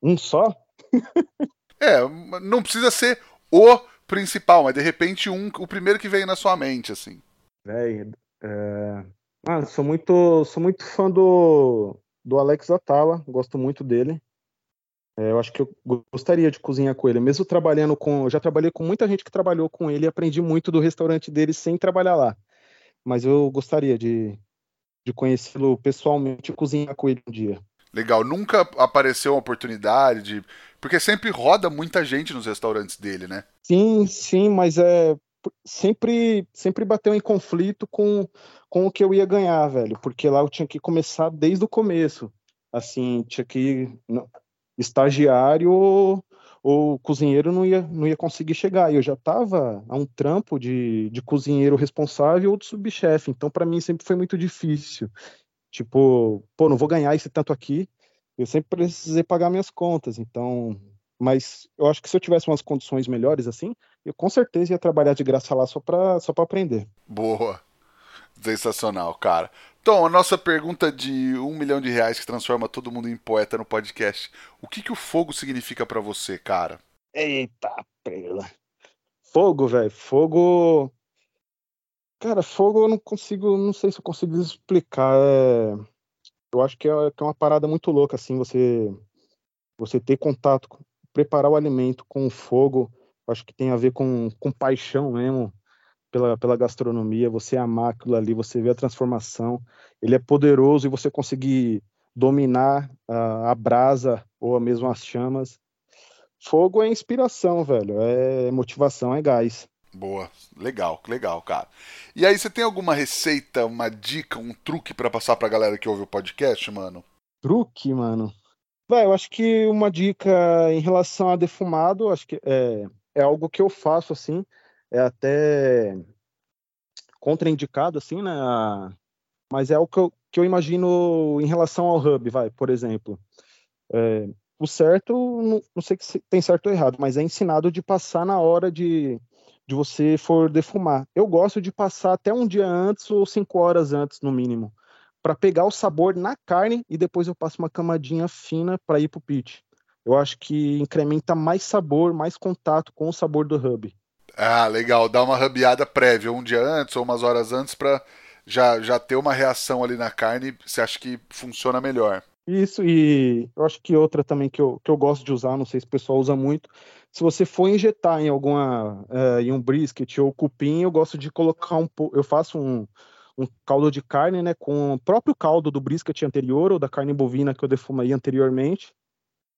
um 0.00 0.16
só? 0.16 0.54
é, 1.84 2.40
não 2.40 2.62
precisa 2.62 2.90
ser 2.90 3.20
o 3.50 3.78
principal, 4.06 4.64
mas 4.64 4.74
de 4.74 4.80
repente 4.80 5.30
um, 5.30 5.48
o 5.58 5.66
primeiro 5.66 5.98
que 5.98 6.08
veio 6.08 6.26
na 6.26 6.36
sua 6.36 6.56
mente, 6.56 6.92
assim. 6.92 7.20
Véi, 7.64 8.10
é... 8.42 9.04
ah, 9.46 9.64
sou 9.64 9.84
muito, 9.84 10.44
sou 10.44 10.62
muito 10.62 10.84
fã 10.84 11.10
do, 11.10 11.96
do 12.24 12.38
Alex 12.38 12.70
Atala, 12.70 13.24
gosto 13.26 13.58
muito 13.58 13.82
dele. 13.82 14.20
É, 15.16 15.30
eu 15.30 15.38
acho 15.38 15.52
que 15.52 15.62
eu 15.62 15.72
gostaria 16.12 16.50
de 16.50 16.58
cozinhar 16.58 16.94
com 16.94 17.08
ele, 17.08 17.20
mesmo 17.20 17.44
trabalhando 17.44 17.96
com. 17.96 18.24
Eu 18.24 18.30
já 18.30 18.40
trabalhei 18.40 18.70
com 18.70 18.84
muita 18.84 19.06
gente 19.06 19.22
que 19.22 19.30
trabalhou 19.30 19.70
com 19.70 19.90
ele 19.90 20.06
e 20.06 20.08
aprendi 20.08 20.42
muito 20.42 20.72
do 20.72 20.80
restaurante 20.80 21.30
dele 21.30 21.52
sem 21.52 21.78
trabalhar 21.78 22.16
lá. 22.16 22.36
Mas 23.04 23.24
eu 23.24 23.48
gostaria 23.50 23.96
de, 23.96 24.36
de 25.06 25.12
conhecê-lo 25.12 25.78
pessoalmente 25.78 26.50
e 26.50 26.54
cozinhar 26.54 26.96
com 26.96 27.08
ele 27.08 27.22
um 27.28 27.30
dia. 27.30 27.60
Legal, 27.94 28.24
nunca 28.24 28.62
apareceu 28.76 29.32
uma 29.32 29.38
oportunidade 29.38 30.22
de. 30.22 30.44
Porque 30.80 30.98
sempre 30.98 31.30
roda 31.30 31.70
muita 31.70 32.04
gente 32.04 32.34
nos 32.34 32.44
restaurantes 32.44 32.98
dele, 32.98 33.28
né? 33.28 33.44
Sim, 33.62 34.06
sim, 34.06 34.48
mas 34.48 34.76
é 34.76 35.16
sempre 35.64 36.46
sempre 36.52 36.84
bateu 36.84 37.14
em 37.14 37.20
conflito 37.20 37.86
com, 37.86 38.28
com 38.68 38.86
o 38.86 38.90
que 38.90 39.04
eu 39.04 39.14
ia 39.14 39.24
ganhar, 39.24 39.68
velho, 39.68 39.98
porque 40.02 40.28
lá 40.28 40.40
eu 40.40 40.48
tinha 40.48 40.66
que 40.66 40.80
começar 40.80 41.30
desde 41.30 41.64
o 41.64 41.68
começo. 41.68 42.32
Assim, 42.72 43.24
tinha 43.28 43.44
que 43.44 43.88
estagiário 44.76 45.70
ou, 45.70 46.24
ou 46.62 46.98
cozinheiro 46.98 47.52
não 47.52 47.64
ia, 47.64 47.82
não 47.82 48.06
ia 48.06 48.16
conseguir 48.16 48.54
chegar. 48.54 48.92
E 48.92 48.96
eu 48.96 49.02
já 49.02 49.12
estava 49.12 49.84
a 49.88 49.96
um 49.96 50.04
trampo 50.04 50.58
de, 50.58 51.08
de 51.10 51.22
cozinheiro 51.22 51.76
responsável 51.76 52.50
ou 52.50 52.56
de 52.56 52.66
subchefe, 52.66 53.30
então 53.30 53.48
para 53.48 53.64
mim 53.64 53.80
sempre 53.80 54.04
foi 54.04 54.16
muito 54.16 54.36
difícil. 54.36 55.08
Tipo, 55.74 56.40
pô, 56.56 56.68
não 56.68 56.76
vou 56.76 56.86
ganhar 56.86 57.12
esse 57.16 57.28
tanto 57.28 57.52
aqui. 57.52 57.88
Eu 58.38 58.46
sempre 58.46 58.76
precisei 58.76 59.24
pagar 59.24 59.50
minhas 59.50 59.70
contas, 59.70 60.20
então 60.20 60.80
mas 61.18 61.66
eu 61.76 61.86
acho 61.86 62.00
que 62.00 62.08
se 62.08 62.16
eu 62.16 62.20
tivesse 62.20 62.46
umas 62.46 62.62
condições 62.62 63.08
melhores 63.08 63.48
assim, 63.48 63.74
eu 64.04 64.14
com 64.14 64.30
certeza 64.30 64.72
ia 64.72 64.78
trabalhar 64.78 65.14
de 65.14 65.24
graça 65.24 65.52
lá 65.52 65.66
só 65.66 65.80
para 65.80 66.20
só 66.20 66.32
pra 66.32 66.44
aprender. 66.44 66.86
Boa. 67.08 67.60
Sensacional, 68.40 69.14
cara. 69.16 69.50
Tom, 69.82 70.06
a 70.06 70.08
nossa 70.08 70.38
pergunta 70.38 70.92
de 70.92 71.36
um 71.38 71.58
milhão 71.58 71.80
de 71.80 71.90
reais 71.90 72.20
que 72.20 72.26
transforma 72.26 72.68
todo 72.68 72.92
mundo 72.92 73.08
em 73.08 73.16
poeta 73.16 73.58
no 73.58 73.64
podcast. 73.64 74.30
O 74.62 74.68
que, 74.68 74.80
que 74.80 74.92
o 74.92 74.96
fogo 74.96 75.32
significa 75.32 75.84
para 75.84 76.00
você, 76.00 76.38
cara? 76.38 76.78
Eita, 77.12 77.84
prela. 78.04 78.48
Fogo, 79.32 79.66
velho. 79.66 79.90
Fogo. 79.90 80.92
Cara, 82.24 82.42
fogo 82.42 82.82
eu 82.84 82.88
não 82.88 82.96
consigo. 82.96 83.54
Não 83.58 83.74
sei 83.74 83.92
se 83.92 83.98
eu 83.98 84.02
consigo 84.02 84.40
explicar. 84.40 85.14
É... 85.14 85.74
Eu 86.54 86.62
acho 86.62 86.74
que 86.78 86.88
é, 86.88 86.90
é 86.90 87.22
uma 87.22 87.34
parada 87.34 87.68
muito 87.68 87.90
louca, 87.90 88.16
assim, 88.16 88.38
você. 88.38 88.90
Você 89.76 90.00
ter 90.00 90.16
contato 90.16 90.66
preparar 91.12 91.50
o 91.50 91.56
alimento 91.56 92.02
com 92.08 92.26
o 92.26 92.30
fogo, 92.30 92.90
acho 93.28 93.44
que 93.44 93.52
tem 93.52 93.70
a 93.70 93.76
ver 93.76 93.92
com, 93.92 94.30
com 94.40 94.50
paixão 94.50 95.12
mesmo 95.12 95.52
pela, 96.10 96.38
pela 96.38 96.56
gastronomia, 96.56 97.28
você 97.28 97.58
amar 97.58 97.90
aquilo 97.90 98.16
ali, 98.16 98.32
você 98.32 98.62
vê 98.62 98.70
a 98.70 98.74
transformação, 98.74 99.60
ele 100.00 100.14
é 100.14 100.18
poderoso 100.18 100.86
e 100.86 100.90
você 100.90 101.10
conseguir 101.10 101.82
dominar 102.16 102.90
a, 103.06 103.50
a 103.50 103.54
brasa 103.54 104.24
ou 104.40 104.58
mesmo 104.58 104.88
as 104.88 105.04
chamas. 105.04 105.60
Fogo 106.40 106.82
é 106.82 106.88
inspiração, 106.88 107.64
velho, 107.64 108.00
é 108.00 108.50
motivação, 108.50 109.14
é 109.14 109.20
gás. 109.20 109.68
Boa, 109.94 110.28
legal, 110.56 111.00
legal, 111.06 111.40
cara. 111.40 111.68
E 112.16 112.26
aí, 112.26 112.36
você 112.36 112.50
tem 112.50 112.64
alguma 112.64 112.94
receita, 112.94 113.64
uma 113.64 113.88
dica, 113.88 114.38
um 114.38 114.52
truque 114.52 114.92
para 114.92 115.08
passar 115.08 115.36
pra 115.36 115.48
galera 115.48 115.78
que 115.78 115.88
ouve 115.88 116.02
o 116.02 116.06
podcast, 116.06 116.68
mano? 116.70 117.04
Truque, 117.40 117.94
mano? 117.94 118.32
Vai, 118.88 119.04
eu 119.04 119.12
acho 119.12 119.30
que 119.30 119.66
uma 119.66 119.90
dica 119.90 120.30
em 120.72 120.80
relação 120.80 121.30
a 121.30 121.36
defumado, 121.36 122.10
acho 122.10 122.26
que 122.26 122.40
é, 122.44 122.86
é 123.14 123.22
algo 123.22 123.48
que 123.48 123.62
eu 123.62 123.70
faço 123.70 124.12
assim, 124.12 124.44
é 124.90 125.00
até 125.00 125.96
contraindicado 127.18 127.96
assim, 127.96 128.20
né? 128.20 128.32
Mas 129.50 129.70
é 129.70 129.74
algo 129.74 129.88
que 129.88 129.98
eu, 129.98 130.12
que 130.30 130.40
eu 130.40 130.44
imagino 130.44 131.40
em 131.40 131.46
relação 131.46 131.86
ao 131.86 131.98
hub, 131.98 132.28
vai, 132.28 132.50
por 132.50 132.68
exemplo. 132.68 133.18
É, 133.92 134.28
o 134.58 134.66
certo, 134.66 135.12
não, 135.42 135.62
não 135.74 135.82
sei 135.82 135.96
se 136.00 136.20
tem 136.28 136.42
certo 136.42 136.66
ou 136.66 136.72
errado, 136.72 136.96
mas 136.98 137.16
é 137.16 137.22
ensinado 137.22 137.70
de 137.70 137.82
passar 137.82 138.26
na 138.26 138.38
hora 138.38 138.70
de, 138.70 139.18
de 139.66 139.74
você 139.74 140.16
for 140.18 140.50
defumar. 140.50 141.06
Eu 141.14 141.26
gosto 141.26 141.60
de 141.60 141.72
passar 141.72 142.12
até 142.12 142.32
um 142.32 142.46
dia 142.46 142.66
antes 142.66 143.10
ou 143.10 143.24
cinco 143.24 143.58
horas 143.58 143.92
antes, 143.92 144.20
no 144.20 144.32
mínimo 144.32 144.72
para 145.24 145.34
pegar 145.34 145.64
o 145.64 145.70
sabor 145.70 146.14
na 146.14 146.36
carne 146.44 146.84
e 146.86 146.98
depois 146.98 147.26
eu 147.26 147.34
passo 147.34 147.56
uma 147.58 147.70
camadinha 147.70 148.28
fina 148.28 148.78
para 148.86 149.00
ir 149.00 149.08
pro 149.08 149.22
pit. 149.22 149.64
Eu 150.04 150.18
acho 150.18 150.36
que 150.38 150.78
incrementa 150.78 151.34
mais 151.34 151.62
sabor, 151.62 152.12
mais 152.12 152.36
contato 152.36 152.92
com 152.94 153.08
o 153.08 153.12
sabor 153.12 153.46
do 153.46 153.56
hub. 153.56 153.90
Ah, 154.36 154.66
legal. 154.66 155.08
Dá 155.08 155.22
uma 155.22 155.38
rubiada 155.38 155.86
prévia, 155.86 156.30
um 156.30 156.42
dia 156.42 156.60
antes 156.60 156.94
ou 156.94 157.02
umas 157.02 157.22
horas 157.22 157.52
antes 157.54 157.74
para 157.74 158.04
já, 158.44 158.78
já 158.82 158.98
ter 158.98 159.16
uma 159.16 159.32
reação 159.32 159.82
ali 159.82 159.96
na 159.96 160.10
carne. 160.10 160.54
Você 160.62 160.82
acha 160.82 160.98
que 160.98 161.18
funciona 161.30 161.80
melhor? 161.80 162.22
Isso, 162.46 162.84
e 162.84 163.48
eu 163.56 163.64
acho 163.64 163.80
que 163.80 163.96
outra 163.96 164.22
também 164.22 164.50
que 164.50 164.60
eu, 164.60 164.78
que 164.84 164.90
eu 164.90 164.96
gosto 164.98 165.24
de 165.24 165.32
usar, 165.32 165.56
não 165.56 165.64
sei 165.64 165.80
se 165.80 165.86
o 165.86 165.88
pessoal 165.88 166.18
usa 166.18 166.36
muito, 166.36 166.68
se 167.14 167.22
você 167.22 167.44
for 167.44 167.68
injetar 167.68 168.20
em 168.20 168.28
alguma, 168.28 169.04
uh, 169.04 169.40
em 169.40 169.52
um 169.52 169.62
brisket 169.62 170.18
ou 170.18 170.32
cupim, 170.34 170.82
eu 170.82 170.90
gosto 170.90 171.16
de 171.16 171.30
colocar 171.30 171.76
um 171.76 171.86
pouco, 171.86 172.16
eu 172.16 172.24
faço 172.24 172.58
um, 172.58 172.88
um 173.38 173.46
caldo 173.64 173.88
de 173.88 174.02
carne, 174.02 174.42
né, 174.42 174.52
com 174.52 174.94
o 174.94 174.98
próprio 174.98 175.32
caldo 175.32 175.70
do 175.70 175.80
brisket 175.80 176.24
anterior 176.24 176.72
ou 176.72 176.78
da 176.78 176.88
carne 176.88 177.12
bovina 177.12 177.54
que 177.54 177.64
eu 177.64 177.68
defumei 177.68 178.12
anteriormente. 178.12 178.92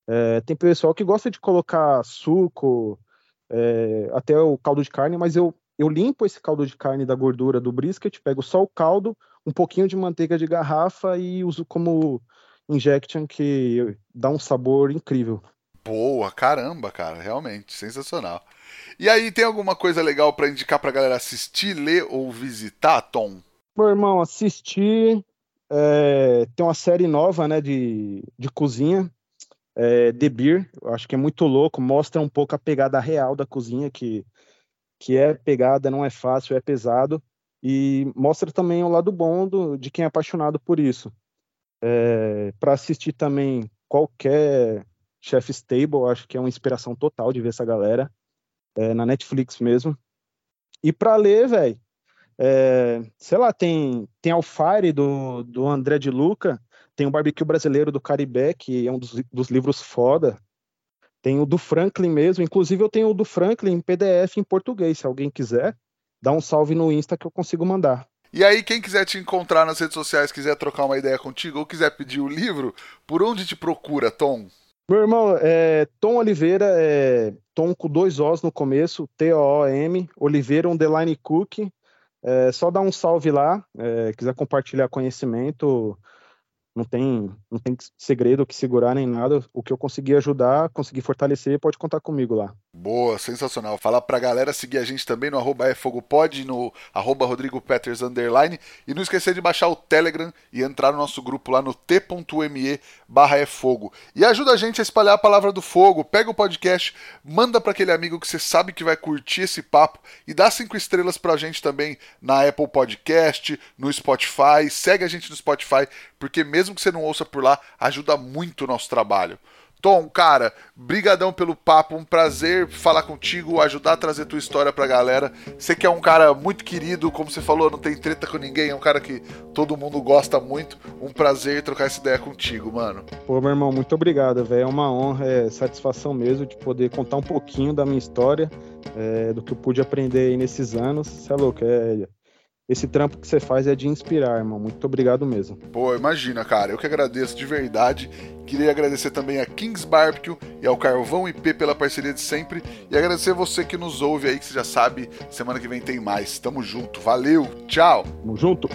É, 0.07 0.39
tem 0.41 0.55
pessoal 0.55 0.93
que 0.93 1.03
gosta 1.03 1.31
de 1.31 1.39
colocar 1.39 2.03
suco, 2.03 2.99
é, 3.49 4.07
até 4.13 4.37
o 4.39 4.55
caldo 4.59 4.83
de 4.83 4.89
carne, 4.91 5.17
mas 5.17 5.35
eu, 5.35 5.51
eu 5.79 5.89
limpo 5.89 6.27
esse 6.27 6.39
caldo 6.39 6.63
de 6.63 6.77
carne 6.77 7.07
da 7.07 7.15
gordura 7.15 7.59
do 7.59 7.71
brisket, 7.71 8.21
pego 8.21 8.43
só 8.43 8.61
o 8.61 8.67
caldo, 8.67 9.17
um 9.43 9.51
pouquinho 9.51 9.87
de 9.87 9.95
manteiga 9.95 10.37
de 10.37 10.45
garrafa 10.45 11.17
e 11.17 11.43
uso 11.43 11.65
como 11.65 12.21
injection 12.69 13.25
que 13.25 13.97
dá 14.13 14.29
um 14.29 14.37
sabor 14.37 14.91
incrível. 14.91 15.41
Boa, 15.87 16.29
caramba, 16.29 16.91
cara, 16.91 17.21
realmente, 17.21 17.71
sensacional. 17.71 18.45
E 18.99 19.07
aí, 19.07 19.31
tem 19.31 19.45
alguma 19.45 19.73
coisa 19.73 20.01
legal 20.01 20.33
para 20.33 20.49
indicar 20.49 20.79
pra 20.79 20.91
galera 20.91 21.15
assistir, 21.15 21.73
ler 21.73 22.05
ou 22.09 22.29
visitar, 22.29 23.01
Tom? 23.01 23.37
Meu 23.77 23.87
irmão, 23.87 24.19
assisti. 24.19 25.23
É, 25.71 26.45
tem 26.55 26.65
uma 26.65 26.73
série 26.73 27.07
nova, 27.07 27.47
né, 27.47 27.61
de, 27.61 28.21
de 28.37 28.49
cozinha, 28.49 29.09
é, 29.75 30.11
The 30.11 30.27
Beer. 30.27 30.69
Eu 30.81 30.93
acho 30.93 31.07
que 31.07 31.15
é 31.15 31.17
muito 31.17 31.45
louco. 31.45 31.79
Mostra 31.79 32.19
um 32.19 32.27
pouco 32.27 32.53
a 32.53 32.59
pegada 32.59 32.99
real 32.99 33.33
da 33.33 33.45
cozinha, 33.45 33.89
que, 33.89 34.25
que 34.99 35.15
é 35.15 35.35
pegada, 35.35 35.89
não 35.89 36.03
é 36.03 36.09
fácil, 36.09 36.57
é 36.57 36.59
pesado. 36.59 37.23
E 37.63 38.11
mostra 38.13 38.51
também 38.51 38.83
o 38.83 38.89
lado 38.89 39.11
bom 39.11 39.47
do, 39.47 39.77
de 39.77 39.89
quem 39.89 40.03
é 40.03 40.07
apaixonado 40.07 40.59
por 40.59 40.81
isso. 40.81 41.13
É, 41.81 42.51
Para 42.59 42.73
assistir 42.73 43.13
também 43.13 43.69
qualquer 43.87 44.85
Chef's 45.21 45.61
Table, 45.61 46.09
acho 46.09 46.27
que 46.27 46.37
é 46.37 46.39
uma 46.39 46.49
inspiração 46.49 46.95
total 46.95 47.31
de 47.33 47.41
ver 47.41 47.49
essa 47.49 47.65
galera. 47.65 48.11
É, 48.75 48.93
na 48.93 49.05
Netflix 49.05 49.59
mesmo. 49.59 49.97
E 50.83 50.93
para 50.93 51.15
ler, 51.15 51.47
velho, 51.47 51.79
é, 52.37 53.01
sei 53.17 53.37
lá, 53.37 53.51
tem, 53.51 54.07
tem 54.21 54.31
Alfire 54.31 54.93
do, 54.93 55.43
do 55.43 55.67
André 55.67 55.97
de 55.97 56.11
Luca, 56.11 56.61
tem 56.95 57.07
o 57.07 57.11
Barbecue 57.11 57.43
Brasileiro 57.43 57.91
do 57.91 57.99
Caribé, 57.99 58.53
que 58.53 58.87
é 58.87 58.91
um 58.91 58.99
dos, 58.99 59.15
dos 59.31 59.49
livros 59.49 59.81
foda. 59.81 60.37
Tem 61.21 61.39
o 61.39 61.45
do 61.45 61.57
Franklin 61.57 62.09
mesmo, 62.09 62.43
inclusive 62.43 62.83
eu 62.83 62.89
tenho 62.89 63.09
o 63.09 63.13
do 63.13 63.25
Franklin 63.25 63.73
em 63.73 63.81
PDF 63.81 64.37
em 64.37 64.43
português, 64.43 64.99
se 64.99 65.07
alguém 65.07 65.29
quiser, 65.29 65.75
dá 66.21 66.31
um 66.31 66.39
salve 66.39 66.75
no 66.75 66.91
Insta 66.91 67.17
que 67.17 67.25
eu 67.25 67.31
consigo 67.31 67.65
mandar. 67.65 68.07
E 68.31 68.43
aí, 68.43 68.61
quem 68.61 68.81
quiser 68.81 69.05
te 69.05 69.17
encontrar 69.17 69.65
nas 69.65 69.79
redes 69.79 69.93
sociais, 69.93 70.31
quiser 70.31 70.55
trocar 70.55 70.85
uma 70.85 70.97
ideia 70.97 71.17
contigo 71.17 71.59
ou 71.59 71.65
quiser 71.65 71.89
pedir 71.91 72.19
o 72.19 72.27
livro, 72.27 72.75
por 73.05 73.23
onde 73.23 73.45
te 73.45 73.55
procura, 73.55 74.11
Tom? 74.11 74.47
Meu 74.89 75.01
irmão, 75.01 75.35
é 75.41 75.85
Tom 75.99 76.15
Oliveira, 76.15 76.65
é 76.79 77.33
Tom 77.53 77.75
com 77.75 77.89
dois 77.89 78.21
Os 78.21 78.41
no 78.41 78.49
começo, 78.49 79.05
T-O-O-M, 79.17 80.09
Oliveira 80.15 80.69
Underline 80.69 81.13
Cook, 81.17 81.69
é 82.23 82.51
só 82.53 82.71
dar 82.71 82.79
um 82.79 82.91
salve 82.91 83.29
lá, 83.29 83.65
é, 83.77 84.13
quiser 84.13 84.33
compartilhar 84.33 84.87
conhecimento, 84.87 85.97
não 86.73 86.85
tem, 86.85 87.29
não 87.51 87.59
tem 87.59 87.75
segredo 87.97 88.45
que 88.45 88.55
segurar 88.55 88.95
nem 88.95 89.05
nada. 89.05 89.43
O 89.51 89.61
que 89.61 89.73
eu 89.73 89.77
conseguir 89.77 90.15
ajudar, 90.15 90.69
conseguir 90.69 91.01
fortalecer, 91.01 91.59
pode 91.59 91.77
contar 91.77 91.99
comigo 91.99 92.33
lá. 92.33 92.55
Boa, 92.79 93.17
sensacional. 93.17 93.75
Falar 93.79 94.01
pra 94.01 94.19
galera 94.19 94.53
seguir 94.53 94.77
a 94.77 94.83
gente 94.83 95.03
também 95.03 95.31
no 95.31 95.39
arroba 95.39 95.67
efogopod, 95.67 96.45
no 96.45 96.71
arroba 96.93 97.25
Rodrigo 97.25 97.59
Peters 97.59 98.03
underline. 98.03 98.59
E 98.87 98.93
não 98.93 99.01
esquecer 99.01 99.33
de 99.33 99.41
baixar 99.41 99.67
o 99.67 99.75
Telegram 99.75 100.31
e 100.53 100.61
entrar 100.61 100.91
no 100.91 100.99
nosso 100.99 101.19
grupo 101.23 101.49
lá 101.49 101.59
no 101.59 101.73
t.me 101.73 102.79
barra 103.07 103.39
efogo. 103.39 103.91
E 104.15 104.23
ajuda 104.23 104.51
a 104.51 104.55
gente 104.55 104.79
a 104.79 104.83
espalhar 104.83 105.15
a 105.15 105.17
palavra 105.17 105.51
do 105.51 105.59
fogo. 105.59 106.05
Pega 106.05 106.29
o 106.29 106.35
podcast, 106.35 106.93
manda 107.25 107.59
para 107.59 107.71
aquele 107.71 107.91
amigo 107.91 108.19
que 108.19 108.27
você 108.27 108.37
sabe 108.37 108.71
que 108.71 108.83
vai 108.83 108.95
curtir 108.95 109.41
esse 109.41 109.63
papo 109.63 109.97
e 110.27 110.33
dá 110.35 110.51
cinco 110.51 110.77
estrelas 110.77 111.17
pra 111.17 111.35
gente 111.35 111.63
também 111.63 111.97
na 112.21 112.47
Apple 112.47 112.67
Podcast, 112.67 113.59
no 113.75 113.91
Spotify. 113.91 114.69
Segue 114.69 115.03
a 115.03 115.07
gente 115.07 115.31
no 115.31 115.35
Spotify, 115.35 115.87
porque 116.19 116.43
mesmo 116.43 116.75
que 116.75 116.81
você 116.81 116.91
não 116.91 117.01
ouça 117.01 117.25
por 117.25 117.43
lá, 117.43 117.59
ajuda 117.79 118.15
muito 118.15 118.65
o 118.65 118.67
nosso 118.67 118.87
trabalho. 118.87 119.39
Tom, 119.81 120.09
cara, 120.09 120.51
brigadão 120.75 121.31
pelo 121.31 121.55
papo, 121.55 121.95
um 121.95 122.03
prazer 122.03 122.67
falar 122.67 123.03
contigo, 123.03 123.61
ajudar 123.61 123.93
a 123.93 123.97
trazer 123.97 124.25
tua 124.25 124.39
história 124.39 124.73
pra 124.73 124.87
galera. 124.87 125.31
Você 125.57 125.75
que 125.75 125.85
é 125.85 125.89
um 125.89 126.01
cara 126.01 126.33
muito 126.33 126.63
querido, 126.63 127.11
como 127.11 127.29
você 127.29 127.41
falou, 127.41 127.69
não 127.69 127.77
tem 127.77 127.95
treta 127.95 128.25
com 128.25 128.37
ninguém, 128.37 128.69
é 128.69 128.75
um 128.75 128.79
cara 128.79 128.99
que 128.99 129.21
todo 129.53 129.77
mundo 129.77 130.01
gosta 130.01 130.39
muito. 130.39 130.77
Um 130.99 131.11
prazer 131.11 131.61
trocar 131.61 131.85
essa 131.85 131.99
ideia 131.99 132.17
contigo, 132.17 132.71
mano. 132.71 133.03
Pô, 133.25 133.39
meu 133.39 133.51
irmão, 133.51 133.71
muito 133.71 133.93
obrigado, 133.93 134.43
velho. 134.43 134.61
É 134.61 134.65
uma 134.65 134.91
honra, 134.91 135.25
é 135.25 135.49
satisfação 135.49 136.13
mesmo 136.13 136.45
de 136.45 136.57
poder 136.57 136.89
contar 136.89 137.17
um 137.17 137.23
pouquinho 137.23 137.71
da 137.71 137.85
minha 137.85 137.99
história, 137.99 138.49
é, 138.95 139.31
do 139.31 139.43
que 139.43 139.53
eu 139.53 139.57
pude 139.57 139.79
aprender 139.79 140.31
aí 140.31 140.37
nesses 140.37 140.73
anos. 140.73 141.07
Você 141.07 141.31
é 141.31 141.35
louco, 141.35 141.59
é 141.63 142.07
esse 142.69 142.85
trampo 142.85 143.17
que 143.17 143.27
você 143.27 143.39
faz 143.39 143.65
é 143.65 143.75
de 143.75 143.87
inspirar, 143.87 144.37
irmão. 144.37 144.59
Muito 144.59 144.85
obrigado 144.85 145.25
mesmo. 145.25 145.55
Pô, 145.71 145.95
imagina, 145.95 146.43
cara. 146.43 146.71
Eu 146.71 146.77
que 146.77 146.85
agradeço 146.85 147.35
de 147.35 147.45
verdade. 147.45 148.09
Queria 148.45 148.69
agradecer 148.71 149.11
também 149.11 149.39
a 149.39 149.45
Kings 149.45 149.87
Barbecue 149.87 150.35
e 150.61 150.67
ao 150.67 150.75
Carvão 150.75 151.27
IP 151.29 151.53
pela 151.53 151.73
parceria 151.73 152.13
de 152.13 152.19
sempre. 152.19 152.61
E 152.91 152.97
agradecer 152.97 153.33
você 153.33 153.63
que 153.63 153.77
nos 153.77 154.01
ouve 154.01 154.27
aí, 154.27 154.37
que 154.37 154.45
você 154.45 154.53
já 154.53 154.65
sabe, 154.65 155.09
semana 155.29 155.59
que 155.59 155.67
vem 155.67 155.79
tem 155.79 155.99
mais. 155.99 156.39
Tamo 156.39 156.61
junto. 156.61 156.99
Valeu, 156.99 157.47
tchau. 157.67 158.03
Tamo 158.03 158.35
junto. 158.35 158.69